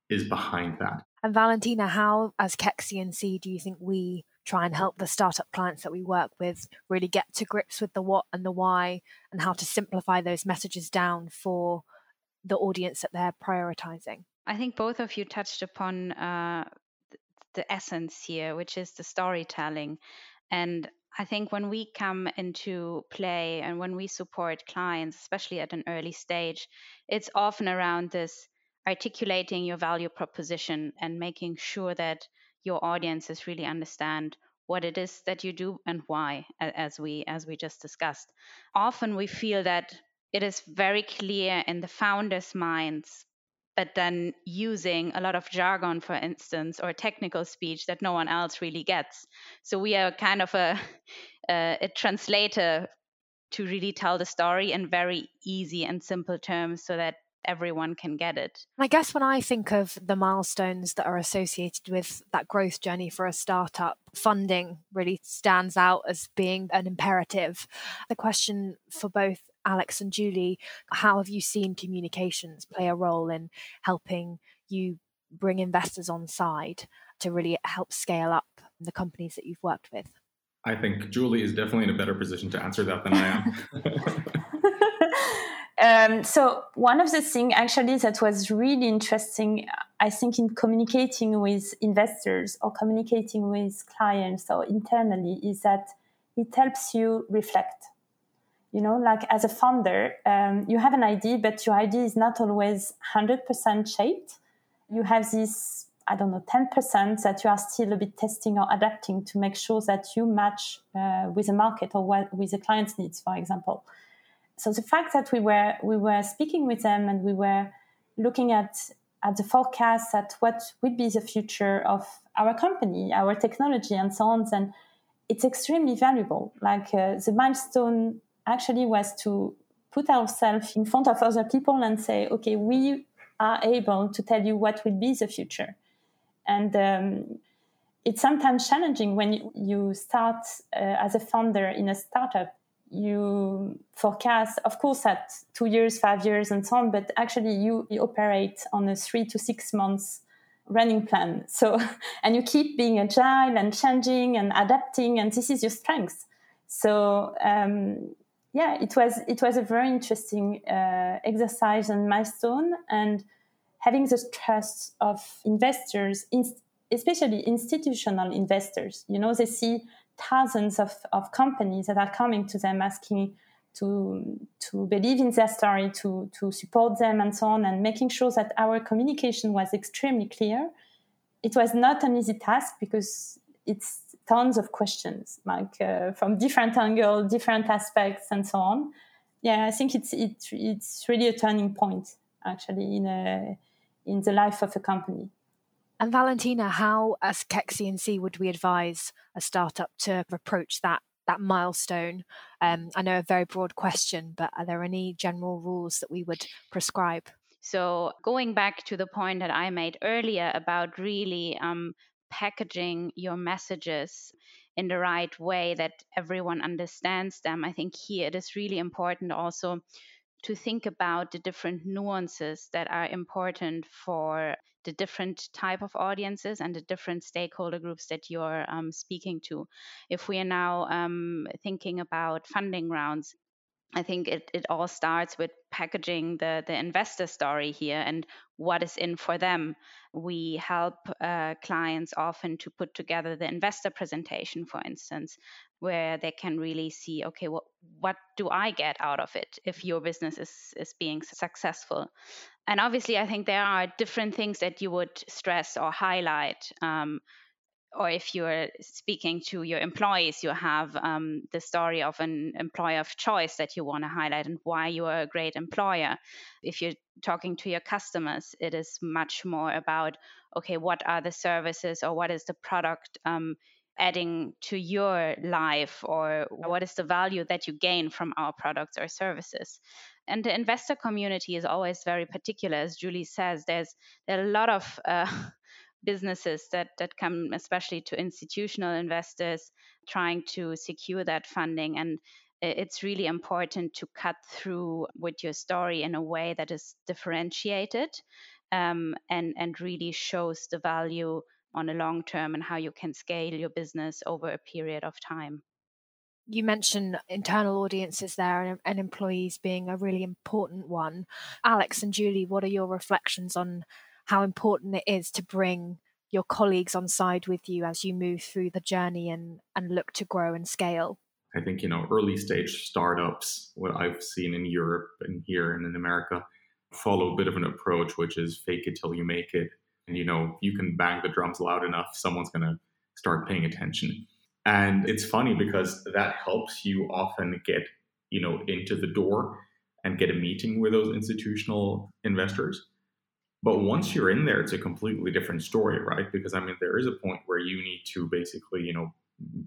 is 0.09 0.25
behind 0.25 0.77
that. 0.79 1.04
And 1.25 1.33
Valentina, 1.33 1.87
how 1.87 2.33
as 2.37 2.55
C&C 2.79 3.39
do 3.39 3.49
you 3.49 3.59
think 3.59 3.77
we 3.79 4.25
try 4.45 4.67
and 4.67 4.75
help 4.75 4.99
the 4.99 5.07
startup 5.07 5.47
clients 5.51 5.81
that 5.81 5.91
we 5.91 6.03
work 6.03 6.29
with 6.39 6.67
really 6.87 7.07
get 7.07 7.25
to 7.33 7.45
grips 7.45 7.81
with 7.81 7.91
the 7.93 8.01
what 8.03 8.25
and 8.31 8.45
the 8.45 8.51
why 8.51 9.01
and 9.31 9.41
how 9.41 9.53
to 9.53 9.65
simplify 9.65 10.21
those 10.21 10.45
messages 10.45 10.87
down 10.87 11.29
for 11.29 11.81
the 12.43 12.57
audience 12.57 13.01
that 13.01 13.09
they're 13.11 13.33
prioritizing? 13.43 14.25
I 14.45 14.55
think 14.55 14.75
both 14.75 14.99
of 14.99 15.17
you 15.17 15.25
touched 15.25 15.63
upon 15.63 16.11
uh, 16.11 16.65
the 17.55 17.73
essence 17.73 18.23
here, 18.23 18.55
which 18.55 18.77
is 18.77 18.91
the 18.91 19.03
storytelling. 19.03 19.97
And 20.51 20.87
I 21.17 21.25
think 21.25 21.51
when 21.51 21.69
we 21.69 21.89
come 21.97 22.29
into 22.37 23.01
play 23.09 23.61
and 23.61 23.79
when 23.79 23.95
we 23.95 24.05
support 24.05 24.67
clients, 24.67 25.17
especially 25.17 25.59
at 25.59 25.73
an 25.73 25.85
early 25.87 26.11
stage, 26.11 26.67
it's 27.07 27.31
often 27.33 27.67
around 27.67 28.11
this 28.11 28.47
articulating 28.87 29.65
your 29.65 29.77
value 29.77 30.09
proposition 30.09 30.93
and 31.01 31.19
making 31.19 31.55
sure 31.57 31.93
that 31.95 32.27
your 32.63 32.83
audiences 32.83 33.47
really 33.47 33.65
understand 33.65 34.37
what 34.67 34.83
it 34.83 34.97
is 34.97 35.21
that 35.25 35.43
you 35.43 35.53
do 35.53 35.79
and 35.85 36.01
why 36.07 36.45
as 36.59 36.99
we 36.99 37.23
as 37.27 37.45
we 37.45 37.55
just 37.55 37.81
discussed. 37.81 38.31
Often 38.73 39.15
we 39.15 39.27
feel 39.27 39.63
that 39.63 39.95
it 40.33 40.43
is 40.43 40.61
very 40.67 41.03
clear 41.03 41.63
in 41.67 41.81
the 41.81 41.87
founders 41.87 42.55
minds 42.55 43.25
but 43.75 43.93
then 43.93 44.33
using 44.45 45.11
a 45.13 45.21
lot 45.21 45.35
of 45.35 45.49
jargon 45.49 45.99
for 45.99 46.15
instance 46.15 46.79
or 46.79 46.93
technical 46.93 47.43
speech 47.43 47.85
that 47.85 48.01
no 48.01 48.13
one 48.13 48.27
else 48.27 48.61
really 48.61 48.83
gets. 48.83 49.27
So 49.63 49.77
we 49.77 49.95
are 49.95 50.11
kind 50.11 50.41
of 50.41 50.53
a 50.55 50.79
a, 51.49 51.77
a 51.81 51.87
translator 51.89 52.87
to 53.51 53.65
really 53.65 53.93
tell 53.93 54.17
the 54.17 54.25
story 54.25 54.71
in 54.71 54.89
very 54.89 55.29
easy 55.45 55.85
and 55.85 56.03
simple 56.03 56.39
terms 56.39 56.83
so 56.83 56.97
that 56.97 57.15
everyone 57.47 57.95
can 57.95 58.17
get 58.17 58.37
it. 58.37 58.65
I 58.77 58.87
guess 58.87 59.13
when 59.13 59.23
I 59.23 59.41
think 59.41 59.71
of 59.71 59.97
the 60.01 60.15
milestones 60.15 60.93
that 60.95 61.05
are 61.05 61.17
associated 61.17 61.89
with 61.89 62.21
that 62.31 62.47
growth 62.47 62.81
journey 62.81 63.09
for 63.09 63.25
a 63.25 63.33
startup, 63.33 63.97
funding 64.13 64.79
really 64.93 65.19
stands 65.23 65.77
out 65.77 66.03
as 66.07 66.29
being 66.35 66.69
an 66.71 66.87
imperative. 66.87 67.67
The 68.09 68.15
question 68.15 68.77
for 68.89 69.09
both 69.09 69.39
Alex 69.65 70.01
and 70.01 70.11
Julie, 70.11 70.59
how 70.91 71.17
have 71.17 71.29
you 71.29 71.41
seen 71.41 71.75
communications 71.75 72.65
play 72.65 72.87
a 72.87 72.95
role 72.95 73.29
in 73.29 73.49
helping 73.81 74.39
you 74.67 74.99
bring 75.31 75.59
investors 75.59 76.09
on 76.09 76.27
side 76.27 76.87
to 77.19 77.31
really 77.31 77.57
help 77.65 77.91
scale 77.91 78.31
up 78.31 78.45
the 78.79 78.91
companies 78.91 79.35
that 79.35 79.45
you've 79.45 79.63
worked 79.63 79.89
with? 79.91 80.07
I 80.65 80.75
think 80.75 81.09
Julie 81.11 81.43
is 81.43 81.53
definitely 81.53 81.83
in 81.83 81.89
a 81.91 81.97
better 81.97 82.15
position 82.15 82.49
to 82.51 82.63
answer 82.63 82.83
that 82.83 83.03
than 83.03 83.13
I 83.13 83.27
am. 83.27 84.45
Um, 85.85 86.23
so 86.23 86.63
one 86.73 86.99
of 86.99 87.11
the 87.11 87.21
things 87.21 87.53
actually 87.55 87.97
that 87.97 88.19
was 88.19 88.49
really 88.49 88.87
interesting, 88.87 89.67
I 89.99 90.09
think, 90.09 90.39
in 90.39 90.49
communicating 90.49 91.39
with 91.39 91.75
investors 91.79 92.57
or 92.61 92.71
communicating 92.71 93.51
with 93.51 93.85
clients 93.95 94.49
or 94.49 94.65
internally, 94.65 95.39
is 95.43 95.61
that 95.61 95.89
it 96.35 96.47
helps 96.55 96.95
you 96.95 97.27
reflect. 97.29 97.85
You 98.71 98.81
know, 98.81 98.97
like 98.97 99.25
as 99.29 99.43
a 99.43 99.49
founder, 99.49 100.15
um, 100.25 100.65
you 100.67 100.79
have 100.79 100.93
an 100.93 101.03
idea, 101.03 101.37
but 101.37 101.65
your 101.67 101.75
idea 101.75 102.03
is 102.03 102.15
not 102.15 102.41
always 102.41 102.93
hundred 103.13 103.45
percent 103.45 103.87
shaped. 103.87 104.39
You 104.89 105.03
have 105.03 105.29
this, 105.29 105.85
I 106.07 106.15
don't 106.15 106.31
know, 106.31 106.43
ten 106.47 106.67
percent 106.67 107.21
that 107.23 107.43
you 107.43 107.49
are 107.51 107.59
still 107.59 107.93
a 107.93 107.95
bit 107.95 108.17
testing 108.17 108.57
or 108.57 108.67
adapting 108.71 109.23
to 109.25 109.37
make 109.37 109.55
sure 109.55 109.81
that 109.81 110.07
you 110.15 110.25
match 110.25 110.79
uh, 110.95 111.29
with 111.35 111.45
the 111.45 111.53
market 111.53 111.91
or 111.93 112.03
what, 112.03 112.33
with 112.33 112.51
the 112.51 112.57
client's 112.57 112.97
needs, 112.97 113.21
for 113.21 113.35
example 113.35 113.83
so 114.57 114.71
the 114.71 114.81
fact 114.81 115.13
that 115.13 115.31
we 115.31 115.39
were 115.39 115.73
we 115.83 115.97
were 115.97 116.23
speaking 116.23 116.65
with 116.65 116.81
them 116.81 117.09
and 117.09 117.21
we 117.21 117.33
were 117.33 117.69
looking 118.17 118.51
at 118.51 118.75
at 119.23 119.37
the 119.37 119.43
forecast 119.43 120.13
at 120.13 120.35
what 120.39 120.61
would 120.81 120.95
be 120.97 121.09
the 121.09 121.21
future 121.21 121.81
of 121.81 122.05
our 122.37 122.53
company, 122.53 123.11
our 123.11 123.33
technology, 123.33 123.95
and 123.95 124.13
so 124.13 124.25
on, 124.25 124.45
then 124.51 124.73
it's 125.29 125.43
extremely 125.43 125.95
valuable. 125.95 126.53
Like 126.61 126.93
uh, 126.93 127.15
the 127.15 127.33
milestone 127.35 128.21
actually 128.45 128.85
was 128.85 129.15
to 129.23 129.55
put 129.91 130.09
ourselves 130.09 130.75
in 130.75 130.85
front 130.85 131.07
of 131.07 131.23
other 131.23 131.43
people 131.43 131.81
and 131.83 131.99
say, 131.99 132.27
okay, 132.27 132.55
we 132.55 133.05
are 133.39 133.59
able 133.63 134.09
to 134.09 134.21
tell 134.21 134.45
you 134.45 134.55
what 134.55 134.81
will 134.85 134.99
be 134.99 135.13
the 135.13 135.27
future, 135.27 135.75
and. 136.47 136.75
Um, 136.75 137.39
it's 138.05 138.21
sometimes 138.21 138.69
challenging 138.69 139.15
when 139.15 139.49
you, 139.55 139.93
start 139.95 140.45
uh, 140.75 140.79
as 140.79 141.15
a 141.15 141.19
founder 141.19 141.67
in 141.67 141.89
a 141.89 141.95
startup 141.95 142.55
you 142.89 143.79
forecast, 143.95 144.59
of 144.65 144.79
course, 144.79 145.05
at 145.05 145.31
two 145.53 145.65
years, 145.65 145.99
five 145.99 146.25
years, 146.25 146.51
and 146.51 146.65
so 146.65 146.77
on, 146.77 146.91
but 146.91 147.11
actually 147.17 147.53
you, 147.53 147.87
you 147.89 148.01
operate 148.01 148.61
on 148.71 148.87
a 148.89 148.95
three 148.95 149.25
to 149.25 149.39
six 149.39 149.73
months 149.73 150.21
running 150.67 151.05
plan. 151.05 151.45
So, 151.49 151.79
and 152.23 152.35
you 152.35 152.41
keep 152.41 152.77
being 152.77 152.99
agile 152.99 153.57
and 153.57 153.73
changing 153.73 154.37
and 154.37 154.51
adapting, 154.55 155.19
and 155.19 155.31
this 155.31 155.49
is 155.49 155.63
your 155.63 155.69
strength. 155.69 156.25
So, 156.67 157.35
um, 157.43 158.15
yeah, 158.53 158.81
it 158.81 158.95
was 158.95 159.19
it 159.27 159.41
was 159.41 159.57
a 159.57 159.61
very 159.61 159.89
interesting 159.89 160.61
uh, 160.67 161.19
exercise 161.23 161.89
and 161.89 162.07
milestone, 162.07 162.73
and 162.89 163.23
having 163.79 164.05
the 164.05 164.17
trust 164.31 164.95
of 165.01 165.19
investors, 165.43 166.25
especially 166.91 167.41
institutional 167.41 168.33
investors. 168.33 169.05
You 169.07 169.19
know, 169.19 169.33
they 169.33 169.45
see 169.45 169.81
thousands 170.17 170.79
of, 170.79 170.93
of 171.11 171.31
companies 171.31 171.87
that 171.87 171.97
are 171.97 172.11
coming 172.11 172.45
to 172.47 172.57
them 172.57 172.81
asking 172.81 173.35
to 173.75 174.39
to 174.71 174.87
believe 174.87 175.19
in 175.19 175.31
their 175.31 175.47
story, 175.47 175.91
to 175.91 176.29
to 176.39 176.51
support 176.51 176.97
them, 176.97 177.19
and 177.19 177.35
so 177.35 177.47
on, 177.47 177.65
and 177.65 177.83
making 177.83 178.09
sure 178.09 178.31
that 178.31 178.53
our 178.57 178.79
communication 178.79 179.53
was 179.53 179.73
extremely 179.73 180.27
clear. 180.27 180.69
It 181.43 181.55
was 181.55 181.73
not 181.73 182.03
an 182.03 182.17
easy 182.17 182.33
task 182.33 182.75
because 182.79 183.37
it's 183.65 184.01
tons 184.27 184.57
of 184.57 184.71
questions, 184.71 185.39
like 185.45 185.79
uh, 185.81 186.13
from 186.13 186.37
different 186.37 186.77
angles, 186.77 187.31
different 187.31 187.69
aspects, 187.69 188.27
and 188.31 188.47
so 188.47 188.59
on. 188.59 188.91
Yeah, 189.41 189.65
I 189.65 189.71
think 189.71 189.93
it's 189.93 190.13
it, 190.13 190.47
it's 190.51 191.05
really 191.09 191.27
a 191.27 191.37
turning 191.37 191.73
point 191.73 192.07
actually 192.45 192.95
in 192.95 193.05
a 193.05 193.57
in 194.05 194.21
the 194.21 194.31
life 194.31 194.61
of 194.61 194.75
a 194.75 194.79
company. 194.79 195.29
And 195.99 196.11
Valentina, 196.11 196.69
how 196.69 197.15
as 197.21 197.45
Kekst 197.45 197.77
CNC 197.77 198.19
would 198.19 198.37
we 198.37 198.49
advise 198.49 199.13
a 199.35 199.39
startup 199.39 199.91
to 199.99 200.25
approach 200.31 200.81
that 200.81 201.01
that 201.25 201.39
milestone? 201.39 202.23
Um, 202.61 202.89
I 202.95 203.01
know 203.01 203.19
a 203.19 203.23
very 203.23 203.45
broad 203.45 203.75
question, 203.75 204.33
but 204.35 204.51
are 204.57 204.65
there 204.65 204.83
any 204.83 205.13
general 205.13 205.59
rules 205.59 205.99
that 205.99 206.11
we 206.11 206.23
would 206.23 206.45
prescribe? 206.71 207.29
So 207.61 208.11
going 208.23 208.53
back 208.53 208.83
to 208.85 208.97
the 208.97 209.07
point 209.07 209.39
that 209.39 209.49
I 209.49 209.69
made 209.69 209.97
earlier 210.03 210.51
about 210.53 210.99
really 210.99 211.57
um, 211.59 211.93
packaging 212.29 213.11
your 213.15 213.37
messages 213.37 214.31
in 214.77 214.87
the 214.87 214.99
right 214.99 215.39
way 215.39 215.73
that 215.75 216.03
everyone 216.15 216.61
understands 216.61 217.39
them, 217.41 217.63
I 217.63 217.71
think 217.71 217.95
here 217.95 218.27
it 218.27 218.35
is 218.35 218.55
really 218.55 218.77
important 218.77 219.31
also 219.31 219.79
to 220.43 220.55
think 220.55 220.85
about 220.85 221.31
the 221.31 221.39
different 221.39 221.85
nuances 221.85 222.69
that 222.71 222.91
are 222.91 223.07
important 223.07 223.85
for 223.87 224.55
the 224.85 224.93
different 224.93 225.49
type 225.53 225.81
of 225.81 225.95
audiences 225.95 226.61
and 226.61 226.75
the 226.75 226.81
different 226.81 227.23
stakeholder 227.23 227.79
groups 227.79 228.07
that 228.07 228.29
you're 228.29 228.65
um, 228.67 228.91
speaking 228.91 229.41
to. 229.49 229.67
If 230.09 230.27
we 230.27 230.39
are 230.39 230.45
now 230.45 230.85
um, 230.85 231.47
thinking 231.63 231.99
about 231.99 232.47
funding 232.47 232.89
rounds, 232.89 233.35
I 233.95 234.03
think 234.03 234.27
it, 234.27 234.51
it 234.53 234.65
all 234.69 234.89
starts 234.89 235.37
with 235.37 235.51
packaging 235.71 236.37
the, 236.37 236.63
the 236.67 236.77
investor 236.77 237.27
story 237.27 237.71
here 237.71 238.03
and 238.05 238.25
what 238.57 238.83
is 238.83 238.97
in 238.97 239.15
for 239.15 239.37
them. 239.37 239.75
We 240.13 240.61
help 240.61 240.95
uh, 241.21 241.55
clients 241.63 242.13
often 242.17 242.57
to 242.59 242.71
put 242.71 242.93
together 242.93 243.35
the 243.35 243.47
investor 243.47 243.89
presentation, 243.89 244.65
for 244.65 244.81
instance, 244.85 245.37
where 245.79 246.17
they 246.17 246.31
can 246.31 246.57
really 246.57 246.89
see, 246.89 247.23
okay, 247.25 247.47
what, 247.47 247.63
what 247.99 248.17
do 248.35 248.49
I 248.49 248.71
get 248.71 248.97
out 248.99 249.21
of 249.21 249.33
it 249.35 249.59
if 249.63 249.85
your 249.85 250.01
business 250.01 250.37
is, 250.37 250.51
is 250.75 250.93
being 250.99 251.21
successful? 251.21 252.07
And 252.67 252.79
obviously, 252.79 253.17
I 253.17 253.27
think 253.27 253.45
there 253.45 253.63
are 253.63 253.93
different 253.97 254.35
things 254.35 254.59
that 254.59 254.81
you 254.81 254.91
would 254.91 255.23
stress 255.29 255.77
or 255.77 255.91
highlight. 255.91 256.71
Um, 256.81 257.19
or 257.97 258.09
if 258.09 258.35
you're 258.35 258.67
speaking 258.81 259.41
to 259.47 259.63
your 259.63 259.79
employees, 259.79 260.43
you 260.43 260.49
have 260.49 260.95
um, 260.97 261.43
the 261.51 261.61
story 261.61 262.03
of 262.03 262.19
an 262.19 262.53
employer 262.59 262.99
of 262.99 263.15
choice 263.15 263.55
that 263.55 263.77
you 263.77 263.85
want 263.85 264.03
to 264.03 264.09
highlight 264.09 264.47
and 264.47 264.59
why 264.63 264.87
you 264.87 265.05
are 265.05 265.21
a 265.21 265.27
great 265.27 265.55
employer. 265.55 266.17
If 266.61 266.81
you're 266.81 266.95
talking 267.21 267.55
to 267.57 267.69
your 267.69 267.79
customers, 267.79 268.53
it 268.59 268.73
is 268.73 268.99
much 269.01 269.45
more 269.45 269.71
about 269.71 270.17
okay, 270.57 270.77
what 270.77 271.01
are 271.05 271.21
the 271.21 271.31
services 271.31 272.03
or 272.03 272.13
what 272.13 272.31
is 272.31 272.45
the 272.45 272.53
product 272.53 273.17
um, 273.25 273.55
adding 273.97 274.53
to 274.61 274.77
your 274.77 275.35
life, 275.41 276.03
or 276.03 276.47
what 276.49 276.83
is 276.83 276.93
the 276.95 277.03
value 277.03 277.45
that 277.45 277.67
you 277.67 277.73
gain 277.73 278.09
from 278.09 278.33
our 278.37 278.53
products 278.57 278.97
or 278.97 279.07
services. 279.07 279.79
And 280.27 280.43
the 280.43 280.53
investor 280.53 280.95
community 280.95 281.55
is 281.55 281.65
always 281.65 282.03
very 282.03 282.25
particular, 282.25 282.77
as 282.77 282.95
Julie 282.95 283.25
says. 283.25 283.63
There's 283.65 283.95
there 284.27 284.39
are 284.39 284.45
a 284.45 284.51
lot 284.51 284.69
of 284.69 284.99
uh, 285.05 285.27
businesses 286.03 286.67
that 286.71 286.89
that 286.99 287.17
come 287.17 287.49
especially 287.53 288.01
to 288.01 288.19
institutional 288.19 288.93
investors 288.93 289.71
trying 290.07 290.43
to 290.47 290.75
secure 290.75 291.23
that 291.23 291.47
funding 291.47 291.97
and 291.97 292.19
it's 292.61 293.03
really 293.03 293.25
important 293.25 293.93
to 293.95 294.07
cut 294.15 294.35
through 294.49 295.07
with 295.15 295.43
your 295.43 295.53
story 295.53 296.03
in 296.03 296.15
a 296.15 296.21
way 296.21 296.55
that 296.57 296.71
is 296.71 296.95
differentiated 297.05 298.09
um, 298.71 299.15
and 299.29 299.53
and 299.57 299.79
really 299.81 300.11
shows 300.11 300.67
the 300.71 300.79
value 300.79 301.41
on 301.73 301.89
a 301.89 301.93
long 301.93 302.23
term 302.23 302.53
and 302.53 302.63
how 302.63 302.77
you 302.77 302.91
can 302.91 303.13
scale 303.13 303.53
your 303.53 303.69
business 303.69 304.23
over 304.25 304.49
a 304.49 304.57
period 304.57 305.03
of 305.03 305.13
time 305.19 305.61
you 306.47 306.63
mentioned 306.63 307.17
internal 307.27 307.81
audiences 307.81 308.35
there 308.35 308.63
and, 308.63 308.79
and, 308.85 308.99
employees 308.99 309.57
being 309.57 309.89
a 309.89 309.97
really 309.97 310.23
important 310.23 310.87
one. 310.87 311.25
Alex 311.63 312.03
and 312.03 312.13
Julie, 312.13 312.45
what 312.45 312.63
are 312.63 312.67
your 312.67 312.87
reflections 312.87 313.55
on 313.55 313.83
how 314.25 314.43
important 314.43 314.95
it 314.95 315.03
is 315.07 315.31
to 315.31 315.43
bring 315.43 315.97
your 316.31 316.43
colleagues 316.43 316.95
on 316.95 317.07
side 317.07 317.47
with 317.47 317.67
you 317.69 317.85
as 317.85 318.03
you 318.03 318.13
move 318.13 318.41
through 318.41 318.69
the 318.69 318.79
journey 318.79 319.29
and, 319.29 319.59
and 319.75 319.93
look 319.93 320.11
to 320.13 320.25
grow 320.25 320.53
and 320.53 320.67
scale? 320.67 321.17
I 321.55 321.61
think, 321.61 321.81
you 321.81 321.89
know, 321.89 322.05
early 322.11 322.35
stage 322.35 322.87
startups, 322.87 323.71
what 323.75 323.95
I've 323.95 324.21
seen 324.21 324.53
in 324.53 324.65
Europe 324.65 325.07
and 325.21 325.41
here 325.45 325.73
and 325.73 325.85
in 325.85 325.95
America, 325.95 326.45
follow 326.93 327.33
a 327.33 327.37
bit 327.37 327.47
of 327.47 327.55
an 327.55 327.63
approach, 327.63 328.17
which 328.17 328.37
is 328.37 328.61
fake 328.65 328.87
it 328.87 328.99
till 328.99 329.13
you 329.13 329.25
make 329.25 329.53
it. 329.53 329.69
And, 330.07 330.17
you 330.17 330.25
know, 330.25 330.57
you 330.61 330.77
can 330.77 330.95
bang 330.97 331.21
the 331.23 331.29
drums 331.29 331.59
loud 331.59 331.83
enough, 331.83 332.07
someone's 332.13 332.49
going 332.49 332.63
to 332.63 332.75
start 333.15 333.47
paying 333.47 333.65
attention. 333.65 334.27
And 334.65 335.07
it's 335.07 335.25
funny 335.25 335.53
because 335.53 336.03
that 336.13 336.35
helps 336.43 336.83
you 336.83 337.07
often 337.11 337.61
get, 337.65 337.87
you 338.31 338.41
know, 338.41 338.61
into 338.67 338.95
the 338.95 339.07
door 339.07 339.59
and 340.03 340.17
get 340.17 340.31
a 340.31 340.33
meeting 340.33 340.79
with 340.79 340.93
those 340.93 341.15
institutional 341.15 342.11
investors. 342.23 342.87
But 343.63 343.79
once 343.79 344.13
you're 344.13 344.29
in 344.29 344.45
there, 344.45 344.61
it's 344.61 344.73
a 344.73 344.77
completely 344.77 345.31
different 345.31 345.63
story, 345.63 345.99
right? 345.99 346.31
Because 346.31 346.53
I 346.53 346.59
mean, 346.59 346.75
there 346.79 346.97
is 346.97 347.07
a 347.07 347.13
point 347.23 347.41
where 347.45 347.59
you 347.59 347.77
need 347.83 348.03
to 348.13 348.27
basically, 348.31 348.81
you 348.81 348.93
know, 348.93 349.13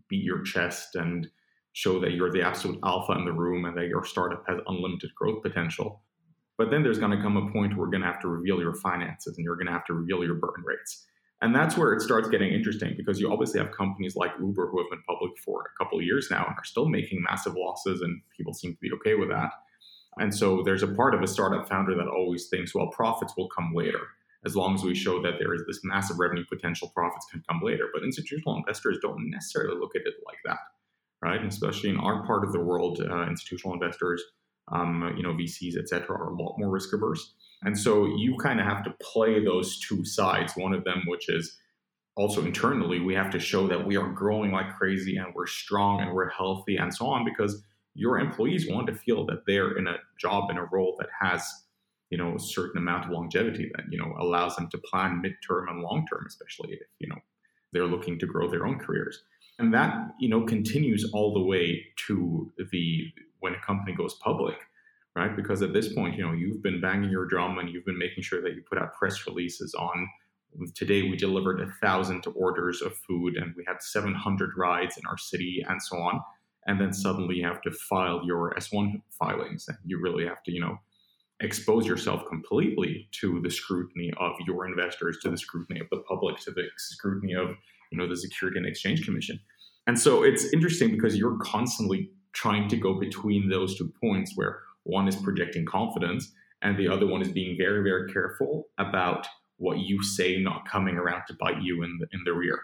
beat 0.09 0.25
your 0.25 0.43
chest 0.43 0.95
and 0.95 1.29
show 1.73 2.01
that 2.01 2.13
you're 2.13 2.31
the 2.31 2.43
absolute 2.43 2.79
alpha 2.85 3.13
in 3.13 3.25
the 3.25 3.33
room 3.33 3.65
and 3.65 3.77
that 3.77 3.89
your 3.89 4.05
startup 4.05 4.45
has 4.49 4.59
unlimited 4.67 5.15
growth 5.15 5.43
potential. 5.43 6.03
But 6.57 6.71
then 6.71 6.83
there's 6.83 6.99
going 6.99 7.17
to 7.17 7.23
come 7.23 7.37
a 7.37 7.53
point 7.53 7.77
where 7.77 7.87
you're 7.87 7.91
going 7.91 8.03
to 8.03 8.09
have 8.09 8.21
to 8.23 8.29
reveal 8.29 8.61
your 8.61 8.75
finances 8.75 9.37
and 9.37 9.45
you're 9.45 9.57
going 9.57 9.67
to 9.67 9.73
have 9.73 9.85
to 9.87 9.95
reveal 9.95 10.25
your 10.25 10.35
burn 10.35 10.63
rates. 10.65 11.07
And 11.41 11.55
that's 11.55 11.77
where 11.77 11.93
it 11.93 12.01
starts 12.01 12.29
getting 12.29 12.53
interesting 12.53 12.95
because 12.97 13.21
you 13.21 13.31
obviously 13.33 13.61
have 13.61 13.71
companies 13.71 14.17
like 14.17 14.33
Uber 14.41 14.71
who 14.71 14.79
have 14.79 14.91
been 14.91 15.03
public 15.07 15.39
for 15.39 15.63
a 15.63 15.83
couple 15.83 15.99
of 15.99 16.05
years 16.05 16.29
now 16.31 16.45
and 16.45 16.57
are 16.57 16.65
still 16.65 16.89
making 16.89 17.23
massive 17.23 17.55
losses, 17.57 18.01
and 18.01 18.21
people 18.37 18.53
seem 18.53 18.73
to 18.73 18.81
be 18.81 18.91
okay 18.95 19.15
with 19.15 19.29
that. 19.29 19.51
And 20.19 20.35
so 20.35 20.63
there's 20.65 20.83
a 20.83 20.89
part 20.89 21.15
of 21.15 21.23
a 21.23 21.29
startup 21.29 21.69
founder 21.69 21.95
that 21.95 22.09
always 22.09 22.49
thinks, 22.49 22.75
well, 22.75 22.89
profits 22.89 23.35
will 23.37 23.49
come 23.49 23.73
later. 23.73 24.01
As 24.45 24.57
long 24.57 24.75
as 24.75 24.83
we 24.83 24.95
show 24.95 25.23
that 25.23 25.35
there 25.39 25.55
is 25.55 25.63
this 25.67 25.81
massive 25.85 26.19
revenue 26.19 26.45
potential, 26.49 26.91
profits 26.95 27.27
can 27.31 27.43
come 27.49 27.61
later. 27.63 27.89
But 27.93 28.03
institutional 28.03 28.57
investors 28.57 28.99
don't 29.01 29.31
necessarily 29.31 29.79
look 29.79 29.95
at 29.95 30.03
it 30.07 30.15
like 30.27 30.39
that, 30.45 30.59
right? 31.23 31.41
And 31.41 31.51
especially 31.51 31.91
in 31.91 31.99
our 31.99 32.25
part 32.27 32.45
of 32.45 32.53
the 32.53 32.61
world, 32.61 33.01
uh, 33.01 33.27
institutional 33.29 33.75
investors, 33.75 34.23
um, 34.73 35.15
you 35.17 35.23
know, 35.23 35.35
VCs, 35.35 35.79
et 35.79 35.89
cetera, 35.89 36.17
are 36.17 36.31
a 36.31 36.43
lot 36.43 36.57
more 36.59 36.71
risk 36.71 36.93
averse. 36.93 37.35
And 37.63 37.79
so 37.79 38.07
you 38.07 38.37
kind 38.37 38.61
of 38.61 38.67
have 38.67 38.85
to 38.85 38.95
play 39.01 39.43
those 39.45 39.81
two 39.81 40.05
sides. 40.05 40.53
One 40.57 40.73
of 40.73 40.85
them, 40.85 41.03
which 41.07 41.29
is 41.29 41.59
also 42.17 42.45
internally, 42.45 43.01
we 43.01 43.15
have 43.15 43.31
to 43.31 43.41
show 43.41 43.67
that 43.67 43.87
we 43.87 43.97
are 43.97 44.13
growing 44.13 44.53
like 44.53 44.77
crazy 44.77 45.17
and 45.17 45.35
we're 45.35 45.47
strong 45.47 46.01
and 46.01 46.13
we're 46.13 46.31
healthy 46.31 46.77
and 46.77 46.95
so 46.95 47.07
on 47.07 47.25
because 47.25 47.63
your 47.95 48.19
employees 48.19 48.69
want 48.69 48.87
to 48.87 48.95
feel 48.95 49.27
that 49.27 49.45
they're 49.47 49.77
in 49.77 49.89
a 49.89 49.97
job 50.19 50.51
in 50.51 50.57
a 50.57 50.65
role 50.67 50.97
that 50.99 51.09
has 51.21 51.45
you 52.11 52.17
know 52.17 52.37
a 52.37 52.41
certain 52.41 52.79
amount 52.79 53.05
of 53.05 53.11
longevity 53.11 53.71
that 53.75 53.85
you 53.91 53.99
know 53.99 54.15
allows 54.21 54.57
them 54.57 54.69
to 54.71 54.79
plan 54.79 55.23
midterm 55.23 55.69
and 55.69 55.83
long 55.83 56.07
term 56.07 56.25
especially 56.27 56.73
if 56.73 56.87
you 57.01 57.09
know 57.09 57.19
they're 57.73 57.87
looking 57.87 58.19
to 58.19 58.27
grow 58.27 58.51
their 58.51 58.67
own 58.67 58.79
careers 58.79 59.23
and 59.59 59.75
that 59.75 60.11
you 60.19 60.29
know 60.29 60.45
continues 60.45 61.11
all 61.13 61.35
the 61.35 61.43
way 61.43 61.85
to 62.07 62.51
the 62.71 63.05
when 63.41 63.55
a 63.55 63.61
company 63.61 63.95
goes 63.95 64.15
public 64.23 64.57
right 65.17 65.37
because 65.37 65.63
at 65.63 65.73
this 65.73 65.93
point 65.93 66.17
you 66.17 66.25
know 66.25 66.33
you've 66.33 66.63
been 66.63 66.81
banging 66.81 67.11
your 67.11 67.27
drum 67.27 67.59
and 67.59 67.71
you've 67.71 67.85
been 67.85 67.99
making 67.99 68.23
sure 68.23 68.43
that 68.43 68.55
you 68.55 68.63
put 68.69 68.79
out 68.79 68.95
press 68.95 69.27
releases 69.27 69.75
on 69.75 70.09
today 70.75 71.03
we 71.03 71.17
delivered 71.17 71.61
a 71.61 71.71
thousand 71.83 72.25
orders 72.35 72.81
of 72.81 72.97
food 72.97 73.37
and 73.37 73.55
we 73.57 73.65
had 73.67 73.83
700 73.83 74.51
rides 74.57 74.97
in 74.97 75.07
our 75.07 75.19
city 75.19 75.65
and 75.69 75.83
so 75.83 75.99
on 75.99 76.21
and 76.69 76.79
then 76.79 76.93
suddenly 76.93 77.37
you 77.37 77.47
have 77.47 77.63
to 77.63 77.71
file 77.71 78.21
your 78.25 78.53
S1 78.55 79.01
filings 79.19 79.67
and 79.69 79.79
you 79.87 79.99
really 80.01 80.27
have 80.27 80.43
to, 80.45 80.53
you 80.53 80.61
know, 80.61 80.79
expose 81.41 81.87
yourself 81.87 82.27
completely 82.29 83.09
to 83.21 83.41
the 83.43 83.51
scrutiny 83.51 84.13
of 84.19 84.33
your 84.47 84.67
investors, 84.67 85.19
to 85.23 85.31
the 85.31 85.39
scrutiny 85.39 85.81
of 85.81 85.87
the 85.91 86.03
public, 86.07 86.37
to 86.41 86.51
the 86.51 86.65
scrutiny 86.77 87.33
of, 87.33 87.57
you 87.91 87.97
know, 87.97 88.07
the 88.07 88.17
Security 88.17 88.59
and 88.59 88.67
Exchange 88.67 89.03
Commission. 89.05 89.41
And 89.87 89.99
so 89.99 90.23
it's 90.23 90.53
interesting 90.53 90.91
because 90.91 91.17
you're 91.17 91.39
constantly 91.39 92.11
trying 92.35 92.69
to 92.69 92.77
go 92.77 93.01
between 93.01 93.49
those 93.49 93.79
two 93.79 93.91
points 94.03 94.33
where 94.35 94.61
one 94.89 95.07
is 95.07 95.17
projecting 95.17 95.65
confidence 95.65 96.33
and 96.63 96.77
the 96.77 96.89
other 96.89 97.07
one 97.07 97.23
is 97.23 97.31
being 97.31 97.57
very, 97.57 97.83
very 97.83 98.13
careful 98.13 98.69
about 98.79 99.27
what 99.59 99.79
you 99.79 100.03
say 100.03 100.41
not 100.41 100.69
coming 100.69 100.97
around 100.97 101.23
to 101.29 101.35
bite 101.35 101.63
you 101.63 101.83
in 101.83 101.99
the, 101.99 102.07
in 102.13 102.23
the 102.25 102.33
rear. 102.33 102.61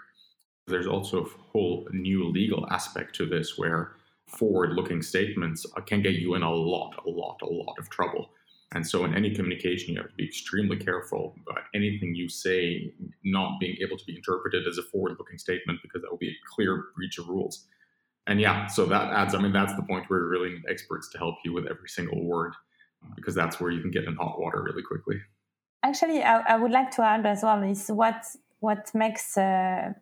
There's 0.67 0.87
also 0.87 1.25
a 1.25 1.29
whole 1.53 1.87
new 1.93 2.25
legal 2.25 2.67
aspect 2.71 3.15
to 3.17 3.27
this 3.27 3.59
where 3.59 3.93
forward 4.27 4.73
looking 4.73 5.03
statements 5.03 5.67
uh, 5.77 5.81
can 5.83 6.03
get 6.03 6.15
you 6.15 6.35
in 6.35 6.43
a 6.43 6.51
lot, 6.51 6.95
a 7.07 7.11
lot, 7.11 7.41
a 7.43 7.47
lot 7.47 7.77
of 7.79 7.91
trouble. 7.91 8.31
And 8.73 8.85
so, 8.85 9.05
in 9.05 9.15
any 9.15 9.33
communication, 9.33 9.95
you 9.95 10.01
have 10.01 10.11
to 10.11 10.17
be 10.17 10.25
extremely 10.25 10.77
careful 10.77 11.37
about 11.47 11.65
anything 11.75 12.15
you 12.15 12.29
say 12.29 12.93
not 13.23 13.61
being 13.61 13.77
able 13.81 13.97
to 13.97 14.05
be 14.05 14.17
interpreted 14.17 14.67
as 14.67 14.79
a 14.79 14.83
forward 14.83 15.17
looking 15.19 15.39
statement 15.39 15.79
because 15.83 16.03
that 16.03 16.11
will 16.11 16.19
be 16.19 16.31
a 16.31 16.55
clear 16.57 16.87
breach 16.97 17.19
of 17.19 17.29
rules. 17.29 17.67
And 18.27 18.41
yeah, 18.41 18.67
so 18.67 18.87
that 18.87 19.13
adds, 19.13 19.35
I 19.35 19.39
mean, 19.39 19.53
that's 19.53 19.75
the 19.75 19.83
point 19.83 20.09
where 20.09 20.21
you 20.21 20.27
really 20.27 20.49
need 20.51 20.65
experts 20.69 21.11
to 21.11 21.19
help 21.19 21.37
you 21.45 21.53
with 21.53 21.67
every 21.67 21.89
single 21.89 22.25
word 22.25 22.55
because 23.17 23.35
that's 23.35 23.61
where 23.61 23.71
you 23.71 23.81
can 23.83 23.91
get 23.91 24.05
in 24.05 24.17
hot 24.17 24.41
water 24.41 24.63
really 24.63 24.83
quickly. 24.83 25.21
Actually, 25.83 26.23
I, 26.23 26.39
I 26.41 26.57
would 26.57 26.71
like 26.71 26.91
to 26.93 27.03
add 27.03 27.27
as 27.27 27.43
well 27.43 27.63
is 27.63 27.89
what 27.89 28.25
what 28.61 28.91
makes 28.95 29.37
uh, 29.37 29.93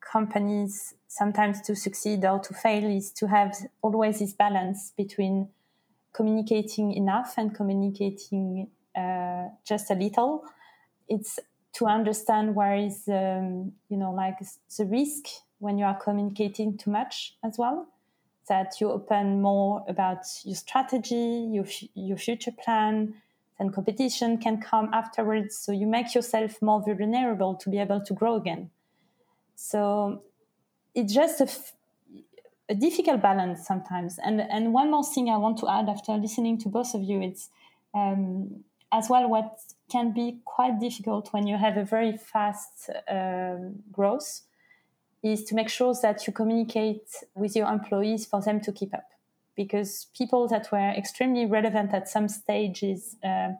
companies 0.00 0.94
sometimes 1.08 1.60
to 1.60 1.76
succeed 1.76 2.24
or 2.24 2.38
to 2.38 2.54
fail 2.54 2.84
is 2.84 3.10
to 3.12 3.26
have 3.26 3.54
always 3.82 4.20
this 4.20 4.32
balance 4.32 4.92
between 4.96 5.48
communicating 6.14 6.92
enough 6.92 7.34
and 7.36 7.54
communicating 7.54 8.68
uh, 8.96 9.48
just 9.66 9.90
a 9.90 9.94
little. 9.94 10.44
It's 11.06 11.38
to 11.74 11.86
understand 11.86 12.54
where 12.54 12.76
is 12.76 13.06
um, 13.08 13.72
you 13.90 13.98
know 13.98 14.12
like 14.12 14.38
the 14.78 14.86
risk 14.86 15.26
when 15.58 15.78
you 15.78 15.84
are 15.84 15.98
communicating 15.98 16.76
too 16.76 16.90
much 16.90 17.34
as 17.44 17.56
well. 17.58 17.88
That 18.48 18.80
you 18.80 18.90
open 18.90 19.42
more 19.42 19.84
about 19.88 20.24
your 20.44 20.56
strategy, 20.56 21.48
your 21.52 21.66
your 21.94 22.16
future 22.16 22.52
plan, 22.52 23.14
then 23.58 23.70
competition 23.70 24.38
can 24.38 24.60
come 24.60 24.88
afterwards. 24.92 25.58
So 25.58 25.72
you 25.72 25.86
make 25.86 26.14
yourself 26.14 26.62
more 26.62 26.82
vulnerable 26.82 27.56
to 27.56 27.68
be 27.68 27.78
able 27.78 28.00
to 28.00 28.14
grow 28.14 28.36
again. 28.36 28.70
So 29.54 30.22
it's 30.94 31.12
just 31.12 31.42
a 32.68 32.74
difficult 32.74 33.20
balance 33.20 33.66
sometimes. 33.66 34.18
And 34.18 34.40
and 34.40 34.72
one 34.72 34.90
more 34.90 35.04
thing 35.04 35.28
I 35.28 35.36
want 35.36 35.58
to 35.58 35.68
add 35.68 35.88
after 35.88 36.12
listening 36.12 36.58
to 36.60 36.68
both 36.68 36.94
of 36.94 37.02
you, 37.02 37.20
it's 37.20 37.50
um, 37.94 38.64
as 38.92 39.10
well 39.10 39.28
what 39.28 39.58
can 39.90 40.12
be 40.12 40.38
quite 40.44 40.80
difficult 40.80 41.32
when 41.32 41.46
you 41.46 41.56
have 41.56 41.76
a 41.76 41.84
very 41.84 42.16
fast 42.16 42.90
um, 43.10 43.82
growth 43.92 44.42
is 45.22 45.44
to 45.44 45.54
make 45.54 45.68
sure 45.68 45.94
that 46.02 46.26
you 46.26 46.32
communicate 46.32 47.08
with 47.34 47.56
your 47.56 47.68
employees 47.68 48.26
for 48.26 48.40
them 48.40 48.60
to 48.60 48.72
keep 48.72 48.94
up. 48.94 49.10
Because 49.56 50.06
people 50.16 50.46
that 50.48 50.70
were 50.70 50.90
extremely 50.90 51.44
relevant 51.46 51.92
at 51.92 52.08
some 52.08 52.28
stages 52.28 53.16
uh, 53.24 53.52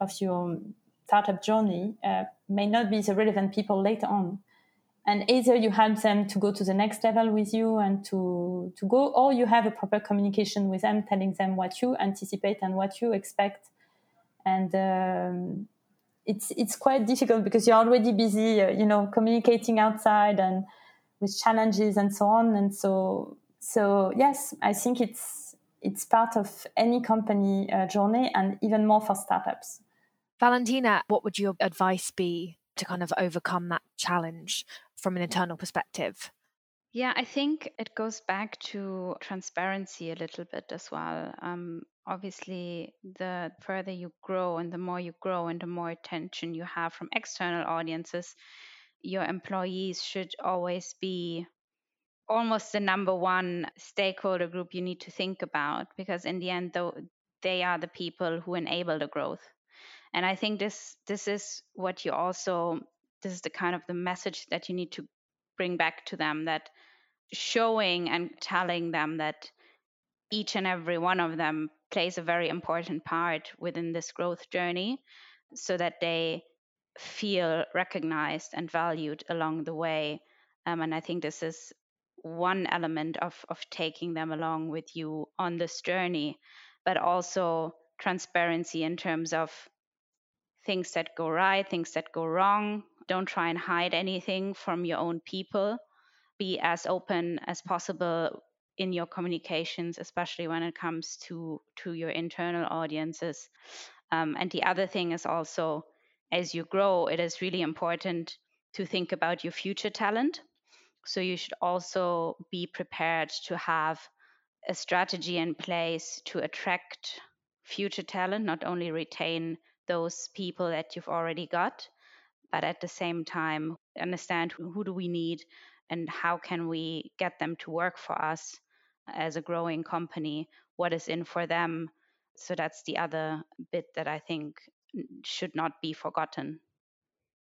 of 0.00 0.12
your 0.20 0.58
startup 1.06 1.42
journey 1.42 1.94
uh, 2.02 2.24
may 2.48 2.66
not 2.66 2.90
be 2.90 3.02
the 3.02 3.14
relevant 3.14 3.54
people 3.54 3.82
later 3.82 4.06
on. 4.06 4.38
And 5.06 5.28
either 5.28 5.54
you 5.56 5.70
help 5.70 6.00
them 6.00 6.26
to 6.28 6.38
go 6.38 6.52
to 6.52 6.64
the 6.64 6.72
next 6.72 7.02
level 7.04 7.30
with 7.30 7.52
you 7.52 7.78
and 7.78 8.04
to 8.06 8.72
to 8.76 8.86
go 8.86 9.08
or 9.08 9.32
you 9.32 9.46
have 9.46 9.66
a 9.66 9.70
proper 9.72 9.98
communication 9.98 10.68
with 10.68 10.82
them 10.82 11.02
telling 11.02 11.34
them 11.34 11.56
what 11.56 11.82
you 11.82 11.96
anticipate 11.96 12.58
and 12.62 12.74
what 12.74 13.00
you 13.00 13.12
expect. 13.12 13.68
And 14.46 14.72
um, 14.74 15.68
it's 16.24 16.52
it's 16.56 16.76
quite 16.76 17.04
difficult 17.06 17.42
because 17.42 17.66
you're 17.66 17.76
already 17.76 18.12
busy 18.12 18.62
uh, 18.62 18.70
you 18.70 18.86
know 18.86 19.08
communicating 19.12 19.80
outside 19.80 20.38
and 20.38 20.64
with 21.22 21.38
challenges 21.38 21.96
and 21.96 22.14
so 22.14 22.26
on 22.26 22.54
and 22.54 22.74
so 22.74 23.36
so 23.60 24.12
yes 24.16 24.54
i 24.60 24.72
think 24.72 25.00
it's 25.00 25.54
it's 25.80 26.04
part 26.04 26.36
of 26.36 26.66
any 26.76 27.00
company 27.00 27.72
uh, 27.72 27.86
journey 27.86 28.30
and 28.34 28.58
even 28.62 28.86
more 28.86 29.00
for 29.00 29.14
startups 29.14 29.80
valentina 30.38 31.02
what 31.08 31.24
would 31.24 31.38
your 31.38 31.54
advice 31.60 32.10
be 32.10 32.58
to 32.76 32.84
kind 32.84 33.02
of 33.02 33.12
overcome 33.16 33.68
that 33.68 33.82
challenge 33.96 34.64
from 34.96 35.16
an 35.16 35.22
internal 35.22 35.56
perspective? 35.56 36.30
Yeah, 36.92 37.12
I 37.16 37.24
think 37.24 37.70
it 37.78 37.94
goes 37.94 38.20
back 38.20 38.58
to 38.70 39.16
transparency 39.20 40.10
a 40.10 40.14
little 40.14 40.44
bit 40.44 40.64
as 40.72 40.90
well. 40.90 41.32
Um, 41.40 41.82
obviously, 42.06 42.94
the 43.02 43.50
further 43.62 43.92
you 43.92 44.12
grow 44.20 44.58
and 44.58 44.70
the 44.70 44.78
more 44.78 45.00
you 45.00 45.14
grow 45.20 45.48
and 45.48 45.58
the 45.58 45.66
more 45.66 45.90
attention 45.90 46.54
you 46.54 46.64
have 46.64 46.92
from 46.92 47.08
external 47.12 47.64
audiences, 47.66 48.36
your 49.02 49.24
employees 49.24 50.02
should 50.02 50.34
always 50.42 50.94
be 51.00 51.46
almost 52.28 52.72
the 52.72 52.80
number 52.80 53.14
one 53.14 53.66
stakeholder 53.76 54.46
group 54.46 54.74
you 54.74 54.80
need 54.80 55.00
to 55.00 55.10
think 55.10 55.42
about 55.42 55.86
because 55.96 56.24
in 56.24 56.38
the 56.38 56.50
end 56.50 56.72
though 56.72 56.94
they 57.42 57.62
are 57.62 57.78
the 57.78 57.88
people 57.88 58.40
who 58.40 58.54
enable 58.54 58.98
the 58.98 59.08
growth. 59.08 59.42
And 60.14 60.24
i 60.26 60.34
think 60.34 60.58
this 60.58 60.96
this 61.06 61.26
is 61.26 61.62
what 61.74 62.04
you 62.04 62.12
also 62.12 62.80
this 63.22 63.32
is 63.32 63.40
the 63.40 63.50
kind 63.50 63.74
of 63.74 63.82
the 63.88 63.94
message 63.94 64.46
that 64.50 64.68
you 64.68 64.74
need 64.74 64.92
to 64.92 65.06
bring 65.56 65.76
back 65.76 66.04
to 66.06 66.16
them 66.16 66.44
that 66.46 66.68
showing 67.32 68.08
and 68.10 68.30
telling 68.40 68.90
them 68.90 69.18
that 69.18 69.50
each 70.30 70.56
and 70.56 70.66
every 70.66 70.98
one 70.98 71.20
of 71.20 71.36
them 71.36 71.70
plays 71.90 72.18
a 72.18 72.22
very 72.22 72.48
important 72.48 73.04
part 73.04 73.52
within 73.58 73.92
this 73.92 74.12
growth 74.12 74.50
journey 74.50 74.98
so 75.54 75.76
that 75.76 75.94
they 76.00 76.42
feel 76.98 77.64
recognized 77.74 78.50
and 78.54 78.70
valued 78.70 79.24
along 79.28 79.64
the 79.64 79.74
way 79.74 80.20
um, 80.66 80.80
and 80.80 80.94
i 80.94 81.00
think 81.00 81.22
this 81.22 81.42
is 81.42 81.72
one 82.24 82.66
element 82.66 83.16
of, 83.16 83.34
of 83.48 83.58
taking 83.70 84.14
them 84.14 84.30
along 84.30 84.68
with 84.68 84.94
you 84.94 85.26
on 85.38 85.56
this 85.56 85.80
journey 85.80 86.38
but 86.84 86.96
also 86.96 87.74
transparency 87.98 88.82
in 88.82 88.96
terms 88.96 89.32
of 89.32 89.50
things 90.64 90.92
that 90.92 91.14
go 91.16 91.28
right, 91.28 91.68
things 91.68 91.92
that 91.92 92.12
go 92.12 92.24
wrong. 92.24 92.82
Don't 93.08 93.26
try 93.26 93.48
and 93.48 93.58
hide 93.58 93.94
anything 93.94 94.54
from 94.54 94.84
your 94.84 94.98
own 94.98 95.20
people. 95.20 95.78
Be 96.38 96.58
as 96.60 96.86
open 96.86 97.38
as 97.46 97.62
possible 97.62 98.42
in 98.78 98.92
your 98.92 99.06
communications, 99.06 99.98
especially 99.98 100.48
when 100.48 100.62
it 100.62 100.74
comes 100.74 101.18
to 101.28 101.60
to 101.76 101.92
your 101.92 102.10
internal 102.10 102.66
audiences. 102.68 103.48
Um, 104.10 104.36
and 104.38 104.50
the 104.50 104.64
other 104.64 104.86
thing 104.86 105.12
is 105.12 105.26
also, 105.26 105.84
as 106.32 106.54
you 106.54 106.64
grow, 106.64 107.06
it 107.06 107.20
is 107.20 107.42
really 107.42 107.60
important 107.60 108.38
to 108.72 108.86
think 108.86 109.12
about 109.12 109.44
your 109.44 109.52
future 109.52 109.90
talent. 109.90 110.40
So 111.04 111.20
you 111.20 111.36
should 111.36 111.54
also 111.60 112.36
be 112.50 112.66
prepared 112.66 113.30
to 113.44 113.56
have 113.58 114.00
a 114.66 114.74
strategy 114.74 115.36
in 115.36 115.54
place 115.54 116.22
to 116.26 116.38
attract 116.38 117.20
future 117.64 118.02
talent, 118.02 118.44
not 118.44 118.64
only 118.64 118.90
retain 118.90 119.58
those 119.88 120.30
people 120.34 120.70
that 120.70 120.96
you've 120.96 121.08
already 121.08 121.46
got, 121.46 121.86
but 122.50 122.64
at 122.64 122.80
the 122.80 122.88
same 122.88 123.24
time, 123.24 123.76
understand 124.00 124.52
who, 124.52 124.84
do 124.84 124.92
we 124.92 125.08
need 125.08 125.42
and 125.90 126.08
how 126.08 126.38
can 126.38 126.68
we 126.68 127.12
get 127.18 127.38
them 127.38 127.56
to 127.56 127.70
work 127.70 127.98
for 127.98 128.20
us 128.20 128.58
as 129.08 129.36
a 129.36 129.42
growing 129.42 129.82
company, 129.82 130.48
what 130.76 130.92
is 130.92 131.08
in 131.08 131.24
for 131.24 131.46
them. 131.46 131.90
So 132.36 132.54
that's 132.54 132.82
the 132.84 132.98
other 132.98 133.42
bit 133.72 133.86
that 133.96 134.08
I 134.08 134.20
think 134.20 134.56
should 135.24 135.54
not 135.54 135.72
be 135.80 135.92
forgotten. 135.92 136.60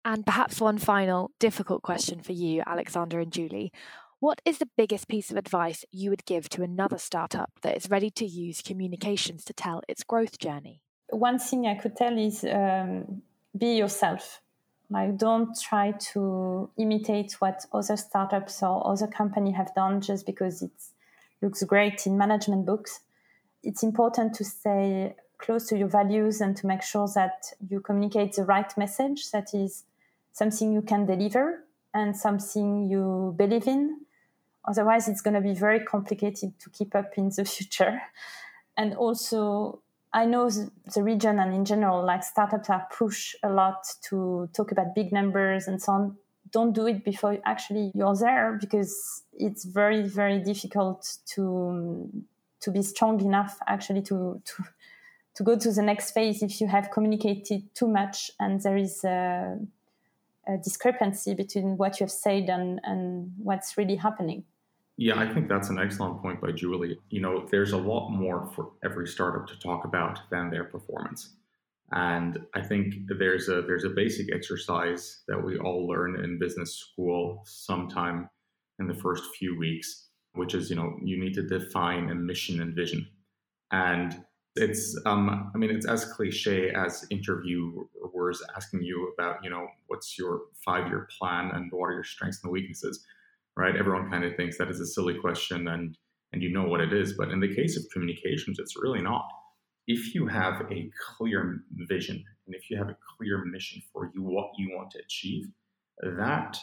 And 0.04 0.26
perhaps 0.26 0.60
one 0.60 0.78
final 0.78 1.32
difficult 1.40 1.84
question 1.84 2.22
for 2.22 2.32
you, 2.32 2.64
Alexander 2.66 3.20
and 3.20 3.32
Julie. 3.32 3.72
What 4.20 4.42
is 4.46 4.58
the 4.58 4.70
biggest 4.78 5.08
piece 5.08 5.32
of 5.32 5.38
advice 5.38 5.84
you 5.92 6.10
would 6.10 6.26
give 6.26 6.50
to 6.50 6.64
another 6.64 6.98
startup 6.98 7.52
that 7.62 7.78
is 7.78 7.90
ready 7.90 8.10
to 8.12 8.26
use 8.26 8.62
communications 8.62 9.44
to 9.46 9.54
tell 9.54 9.82
its 9.88 10.04
growth 10.04 10.38
journey? 10.38 10.82
one 11.12 11.40
thing 11.40 11.68
I 11.68 11.76
could 11.76 11.96
tell 11.96 12.18
is 12.18 12.44
um, 12.44 13.22
be 13.58 13.76
yourself. 13.76 14.42
Like, 14.90 15.18
don't 15.18 15.58
try 15.60 15.94
to 16.14 16.70
imitate 16.78 17.34
what 17.40 17.66
other 17.72 17.96
startups 17.96 18.62
or 18.62 18.86
other 18.86 19.08
company 19.08 19.52
have 19.52 19.74
done 19.74 20.02
just 20.02 20.26
because 20.26 20.62
it 20.62 20.72
looks 21.42 21.64
great 21.64 22.06
in 22.06 22.18
management 22.18 22.66
books. 22.66 23.02
It's 23.64 23.84
important 23.84 24.34
to 24.36 24.44
stay 24.44 25.16
close 25.42 25.68
to 25.68 25.78
your 25.78 25.88
values 25.88 26.42
and 26.42 26.56
to 26.58 26.68
make 26.68 26.82
sure 26.82 27.08
that 27.16 27.46
you 27.70 27.80
communicate 27.80 28.34
the 28.34 28.44
right 28.44 28.72
message 28.78 29.32
that 29.32 29.54
is 29.54 29.84
something 30.32 30.72
you 30.72 30.82
can 30.82 31.06
deliver 31.06 31.66
and 31.94 32.16
something 32.16 32.88
you 32.90 33.34
believe 33.38 33.68
in. 33.68 34.02
Otherwise, 34.66 35.08
it's 35.08 35.22
going 35.22 35.34
to 35.34 35.42
be 35.42 35.54
very 35.54 35.80
complicated 35.80 36.58
to 36.60 36.70
keep 36.70 36.96
up 36.96 37.18
in 37.18 37.30
the 37.36 37.44
future. 37.56 38.02
And 38.78 38.94
also, 38.96 39.82
I 40.14 40.26
know 40.26 40.50
the 40.50 41.04
region 41.04 41.40
and 41.40 41.54
in 41.54 41.66
general, 41.66 42.06
like 42.06 42.24
startups 42.24 42.70
are 42.70 42.88
pushed 42.96 43.36
a 43.44 43.50
lot 43.50 43.84
to 44.10 44.50
talk 44.54 44.72
about 44.72 44.96
big 44.96 45.12
numbers 45.12 45.68
and 45.68 45.82
so 45.82 45.92
on. 45.94 46.18
Don't 46.52 46.74
do 46.74 46.86
it 46.86 47.06
before 47.06 47.38
actually 47.46 47.92
you're 47.96 48.16
there 48.16 48.58
because 48.60 49.24
it's 49.34 49.64
very, 49.64 50.02
very 50.02 50.40
difficult 50.40 51.18
to 51.34 52.10
to 52.60 52.72
be 52.72 52.84
strong 52.84 53.20
enough 53.22 53.58
actually 53.68 54.02
to 54.04 54.42
to 54.46 54.64
to 55.36 55.44
go 55.44 55.58
to 55.58 55.72
the 55.72 55.82
next 55.82 56.12
phase 56.12 56.44
if 56.44 56.60
you 56.60 56.68
have 56.68 56.92
communicated 56.92 57.74
too 57.74 57.88
much 57.88 58.32
and 58.40 58.62
there 58.62 58.78
is 58.78 59.04
a, 59.04 59.58
a 60.48 60.58
discrepancy 60.58 61.34
between 61.34 61.78
what 61.78 62.00
you 62.00 62.06
have 62.06 62.12
said 62.12 62.50
and, 62.50 62.80
and 62.84 63.32
what's 63.38 63.78
really 63.78 63.96
happening. 63.96 64.44
Yeah, 64.98 65.20
I 65.20 65.34
think 65.34 65.48
that's 65.48 65.70
an 65.70 65.80
excellent 65.80 66.22
point 66.22 66.42
by 66.42 66.52
Julie. 66.52 67.00
You 67.10 67.22
know, 67.22 67.48
there's 67.50 67.72
a 67.72 67.78
lot 67.78 68.10
more 68.10 68.52
for 68.54 68.72
every 68.84 69.08
startup 69.08 69.48
to 69.48 69.58
talk 69.58 69.86
about 69.86 70.20
than 70.30 70.50
their 70.50 70.66
performance. 70.66 71.34
And 71.92 72.46
I 72.54 72.62
think 72.62 72.96
there's 73.08 73.50
a 73.50 73.62
there's 73.62 73.84
a 73.84 73.90
basic 73.90 74.34
exercise 74.34 75.24
that 75.28 75.44
we 75.44 75.58
all 75.58 75.88
learn 75.88 76.24
in 76.24 76.40
business 76.40 76.76
school 76.76 77.42
sometime 77.46 78.30
in 78.80 78.88
the 78.88 78.94
first 78.94 79.24
few 79.36 79.58
weeks, 79.58 80.08
which 80.34 80.54
is, 80.54 80.70
you 80.70 80.76
know, 80.76 80.98
you 81.04 81.20
need 81.20 81.34
to 81.34 81.44
define 81.44 82.10
a 82.10 82.16
mission 82.16 82.62
and 82.62 82.74
vision. 82.74 83.08
And 83.72 84.24
it's 84.56 85.00
um 85.06 85.52
I 85.54 85.58
mean 85.58 85.70
it's 85.72 85.86
as 85.86 86.06
cliche 86.06 86.72
as 86.72 87.06
interviewers 87.10 88.42
asking 88.56 88.84
you 88.84 89.14
about, 89.18 89.44
you 89.44 89.50
know, 89.50 89.68
what's 89.88 90.18
your 90.18 90.42
five 90.66 90.88
year 90.88 91.08
plan 91.18 91.52
and 91.54 91.72
what 91.72 91.86
are 91.86 91.94
your 91.94 92.04
strengths 92.04 92.44
and 92.44 92.52
weaknesses 92.52 93.06
right? 93.58 93.76
Everyone 93.76 94.10
kind 94.10 94.24
of 94.24 94.36
thinks 94.36 94.58
that 94.58 94.70
is 94.70 94.80
a 94.80 94.86
silly 94.86 95.16
question 95.16 95.68
and 95.68 95.98
and 96.34 96.42
you 96.42 96.50
know 96.50 96.64
what 96.64 96.80
it 96.80 96.94
is, 96.94 97.14
but 97.14 97.30
in 97.30 97.42
the 97.42 97.54
case 97.54 97.76
of 97.76 97.84
communications, 97.92 98.58
it's 98.58 98.82
really 98.82 99.02
not. 99.02 99.28
If 99.88 100.16
you 100.16 100.28
have 100.28 100.62
a 100.72 100.90
clear 101.18 101.60
vision 101.74 102.24
and 102.48 102.56
if 102.56 102.70
you 102.70 102.78
have 102.78 102.88
a 102.88 102.96
clear 103.18 103.44
mission 103.44 103.82
for 103.92 104.10
you, 104.14 104.24
what 104.24 104.52
you 104.58 104.72
want 104.74 104.92
to 104.92 105.00
achieve, 105.00 105.48
that 106.02 106.58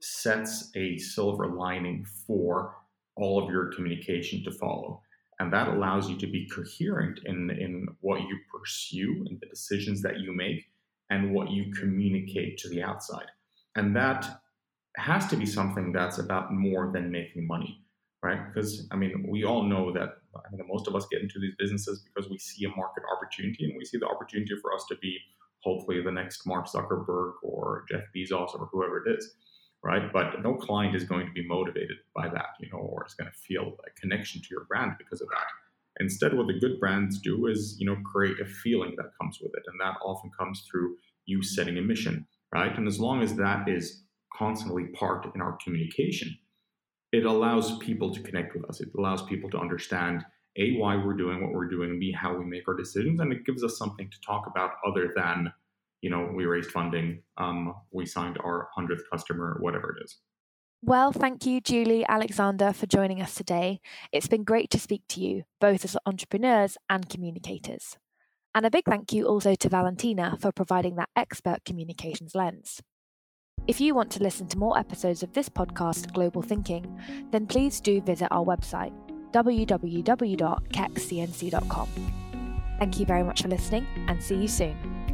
sets 0.00 0.70
a 0.76 0.98
silver 0.98 1.48
lining 1.48 2.06
for 2.28 2.76
all 3.16 3.42
of 3.42 3.50
your 3.50 3.72
communication 3.72 4.44
to 4.44 4.52
follow. 4.52 5.02
And 5.40 5.52
that 5.52 5.68
allows 5.68 6.08
you 6.08 6.16
to 6.18 6.26
be 6.26 6.48
coherent 6.48 7.20
in, 7.24 7.50
in 7.50 7.86
what 8.00 8.22
you 8.22 8.38
pursue 8.52 9.24
and 9.28 9.38
the 9.40 9.46
decisions 9.46 10.02
that 10.02 10.18
you 10.18 10.34
make 10.34 10.66
and 11.10 11.32
what 11.32 11.50
you 11.50 11.72
communicate 11.72 12.58
to 12.58 12.68
the 12.68 12.82
outside. 12.82 13.26
And 13.76 13.94
that 13.94 14.40
has 14.96 15.28
to 15.28 15.36
be 15.36 15.46
something 15.46 15.92
that's 15.92 16.18
about 16.18 16.52
more 16.52 16.90
than 16.92 17.10
making 17.10 17.46
money, 17.46 17.80
right? 18.22 18.40
Because 18.46 18.88
I 18.90 18.96
mean, 18.96 19.26
we 19.28 19.44
all 19.44 19.62
know 19.62 19.92
that 19.92 20.16
I 20.36 20.56
mean, 20.56 20.66
most 20.68 20.88
of 20.88 20.96
us 20.96 21.06
get 21.10 21.22
into 21.22 21.38
these 21.38 21.54
businesses 21.58 22.02
because 22.02 22.28
we 22.28 22.38
see 22.38 22.64
a 22.64 22.70
market 22.70 23.04
opportunity 23.14 23.64
and 23.64 23.74
we 23.76 23.84
see 23.84 23.98
the 23.98 24.08
opportunity 24.08 24.54
for 24.60 24.74
us 24.74 24.84
to 24.88 24.96
be 24.96 25.18
hopefully 25.60 26.02
the 26.02 26.12
next 26.12 26.46
Mark 26.46 26.66
Zuckerberg 26.66 27.32
or 27.42 27.84
Jeff 27.88 28.02
Bezos 28.14 28.54
or 28.58 28.68
whoever 28.72 29.04
it 29.04 29.16
is. 29.18 29.34
Right? 29.82 30.12
But 30.12 30.42
no 30.42 30.54
client 30.54 30.96
is 30.96 31.04
going 31.04 31.26
to 31.26 31.32
be 31.32 31.46
motivated 31.46 31.98
by 32.14 32.28
that, 32.28 32.50
you 32.60 32.68
know, 32.70 32.78
or 32.78 33.06
is 33.06 33.14
going 33.14 33.30
to 33.30 33.38
feel 33.38 33.76
a 33.86 34.00
connection 34.00 34.40
to 34.42 34.48
your 34.50 34.64
brand 34.64 34.92
because 34.98 35.20
of 35.20 35.28
that. 35.28 35.46
Instead, 36.00 36.34
what 36.34 36.46
the 36.46 36.58
good 36.58 36.78
brands 36.78 37.18
do 37.18 37.46
is, 37.46 37.76
you 37.78 37.86
know, 37.86 37.96
create 38.04 38.40
a 38.40 38.44
feeling 38.44 38.94
that 38.96 39.10
comes 39.20 39.38
with 39.40 39.52
it, 39.54 39.62
and 39.66 39.80
that 39.80 39.96
often 40.04 40.30
comes 40.38 40.64
through 40.70 40.96
you 41.26 41.42
setting 41.42 41.76
a 41.78 41.82
mission, 41.82 42.26
right? 42.52 42.76
And 42.76 42.86
as 42.86 43.00
long 43.00 43.22
as 43.22 43.34
that 43.34 43.68
is 43.68 44.02
constantly 44.32 44.84
part 44.94 45.26
in 45.34 45.40
our 45.40 45.58
communication, 45.64 46.38
it 47.10 47.24
allows 47.24 47.78
people 47.78 48.14
to 48.14 48.22
connect 48.22 48.54
with 48.54 48.68
us. 48.68 48.80
It 48.80 48.90
allows 48.96 49.22
people 49.22 49.50
to 49.50 49.58
understand 49.58 50.24
a 50.56 50.76
why 50.76 50.96
we're 50.96 51.14
doing 51.14 51.42
what 51.42 51.52
we're 51.52 51.68
doing, 51.68 51.98
b 51.98 52.12
how 52.12 52.36
we 52.36 52.44
make 52.44 52.68
our 52.68 52.76
decisions, 52.76 53.20
and 53.20 53.32
it 53.32 53.46
gives 53.46 53.64
us 53.64 53.78
something 53.78 54.10
to 54.10 54.20
talk 54.20 54.46
about 54.46 54.72
other 54.86 55.12
than, 55.16 55.52
you 56.00 56.10
know, 56.10 56.30
we 56.34 56.46
raised 56.46 56.70
funding, 56.70 57.22
um, 57.36 57.74
we 57.90 58.06
signed 58.06 58.38
our 58.44 58.68
hundredth 58.74 59.02
customer, 59.10 59.58
whatever 59.60 59.96
it 59.96 60.04
is. 60.04 60.18
Well, 60.80 61.10
thank 61.10 61.44
you, 61.44 61.60
Julie, 61.60 62.06
Alexander, 62.08 62.72
for 62.72 62.86
joining 62.86 63.20
us 63.20 63.34
today. 63.34 63.80
It's 64.12 64.28
been 64.28 64.44
great 64.44 64.70
to 64.70 64.78
speak 64.78 65.02
to 65.08 65.20
you, 65.20 65.42
both 65.60 65.84
as 65.84 65.96
entrepreneurs 66.06 66.76
and 66.88 67.08
communicators. 67.08 67.96
And 68.54 68.64
a 68.64 68.70
big 68.70 68.84
thank 68.84 69.12
you 69.12 69.26
also 69.26 69.56
to 69.56 69.68
Valentina 69.68 70.38
for 70.40 70.52
providing 70.52 70.94
that 70.96 71.08
expert 71.16 71.64
communications 71.64 72.36
lens. 72.36 72.80
If 73.66 73.80
you 73.80 73.94
want 73.94 74.10
to 74.12 74.22
listen 74.22 74.46
to 74.48 74.58
more 74.58 74.78
episodes 74.78 75.22
of 75.22 75.32
this 75.32 75.48
podcast, 75.48 76.12
Global 76.12 76.42
Thinking, 76.42 77.00
then 77.32 77.46
please 77.46 77.80
do 77.80 78.00
visit 78.00 78.28
our 78.30 78.44
website, 78.44 78.92
www.kekstcnc.com. 79.32 81.88
Thank 82.78 83.00
you 83.00 83.06
very 83.06 83.24
much 83.24 83.42
for 83.42 83.48
listening 83.48 83.86
and 84.06 84.22
see 84.22 84.36
you 84.36 84.48
soon. 84.48 85.07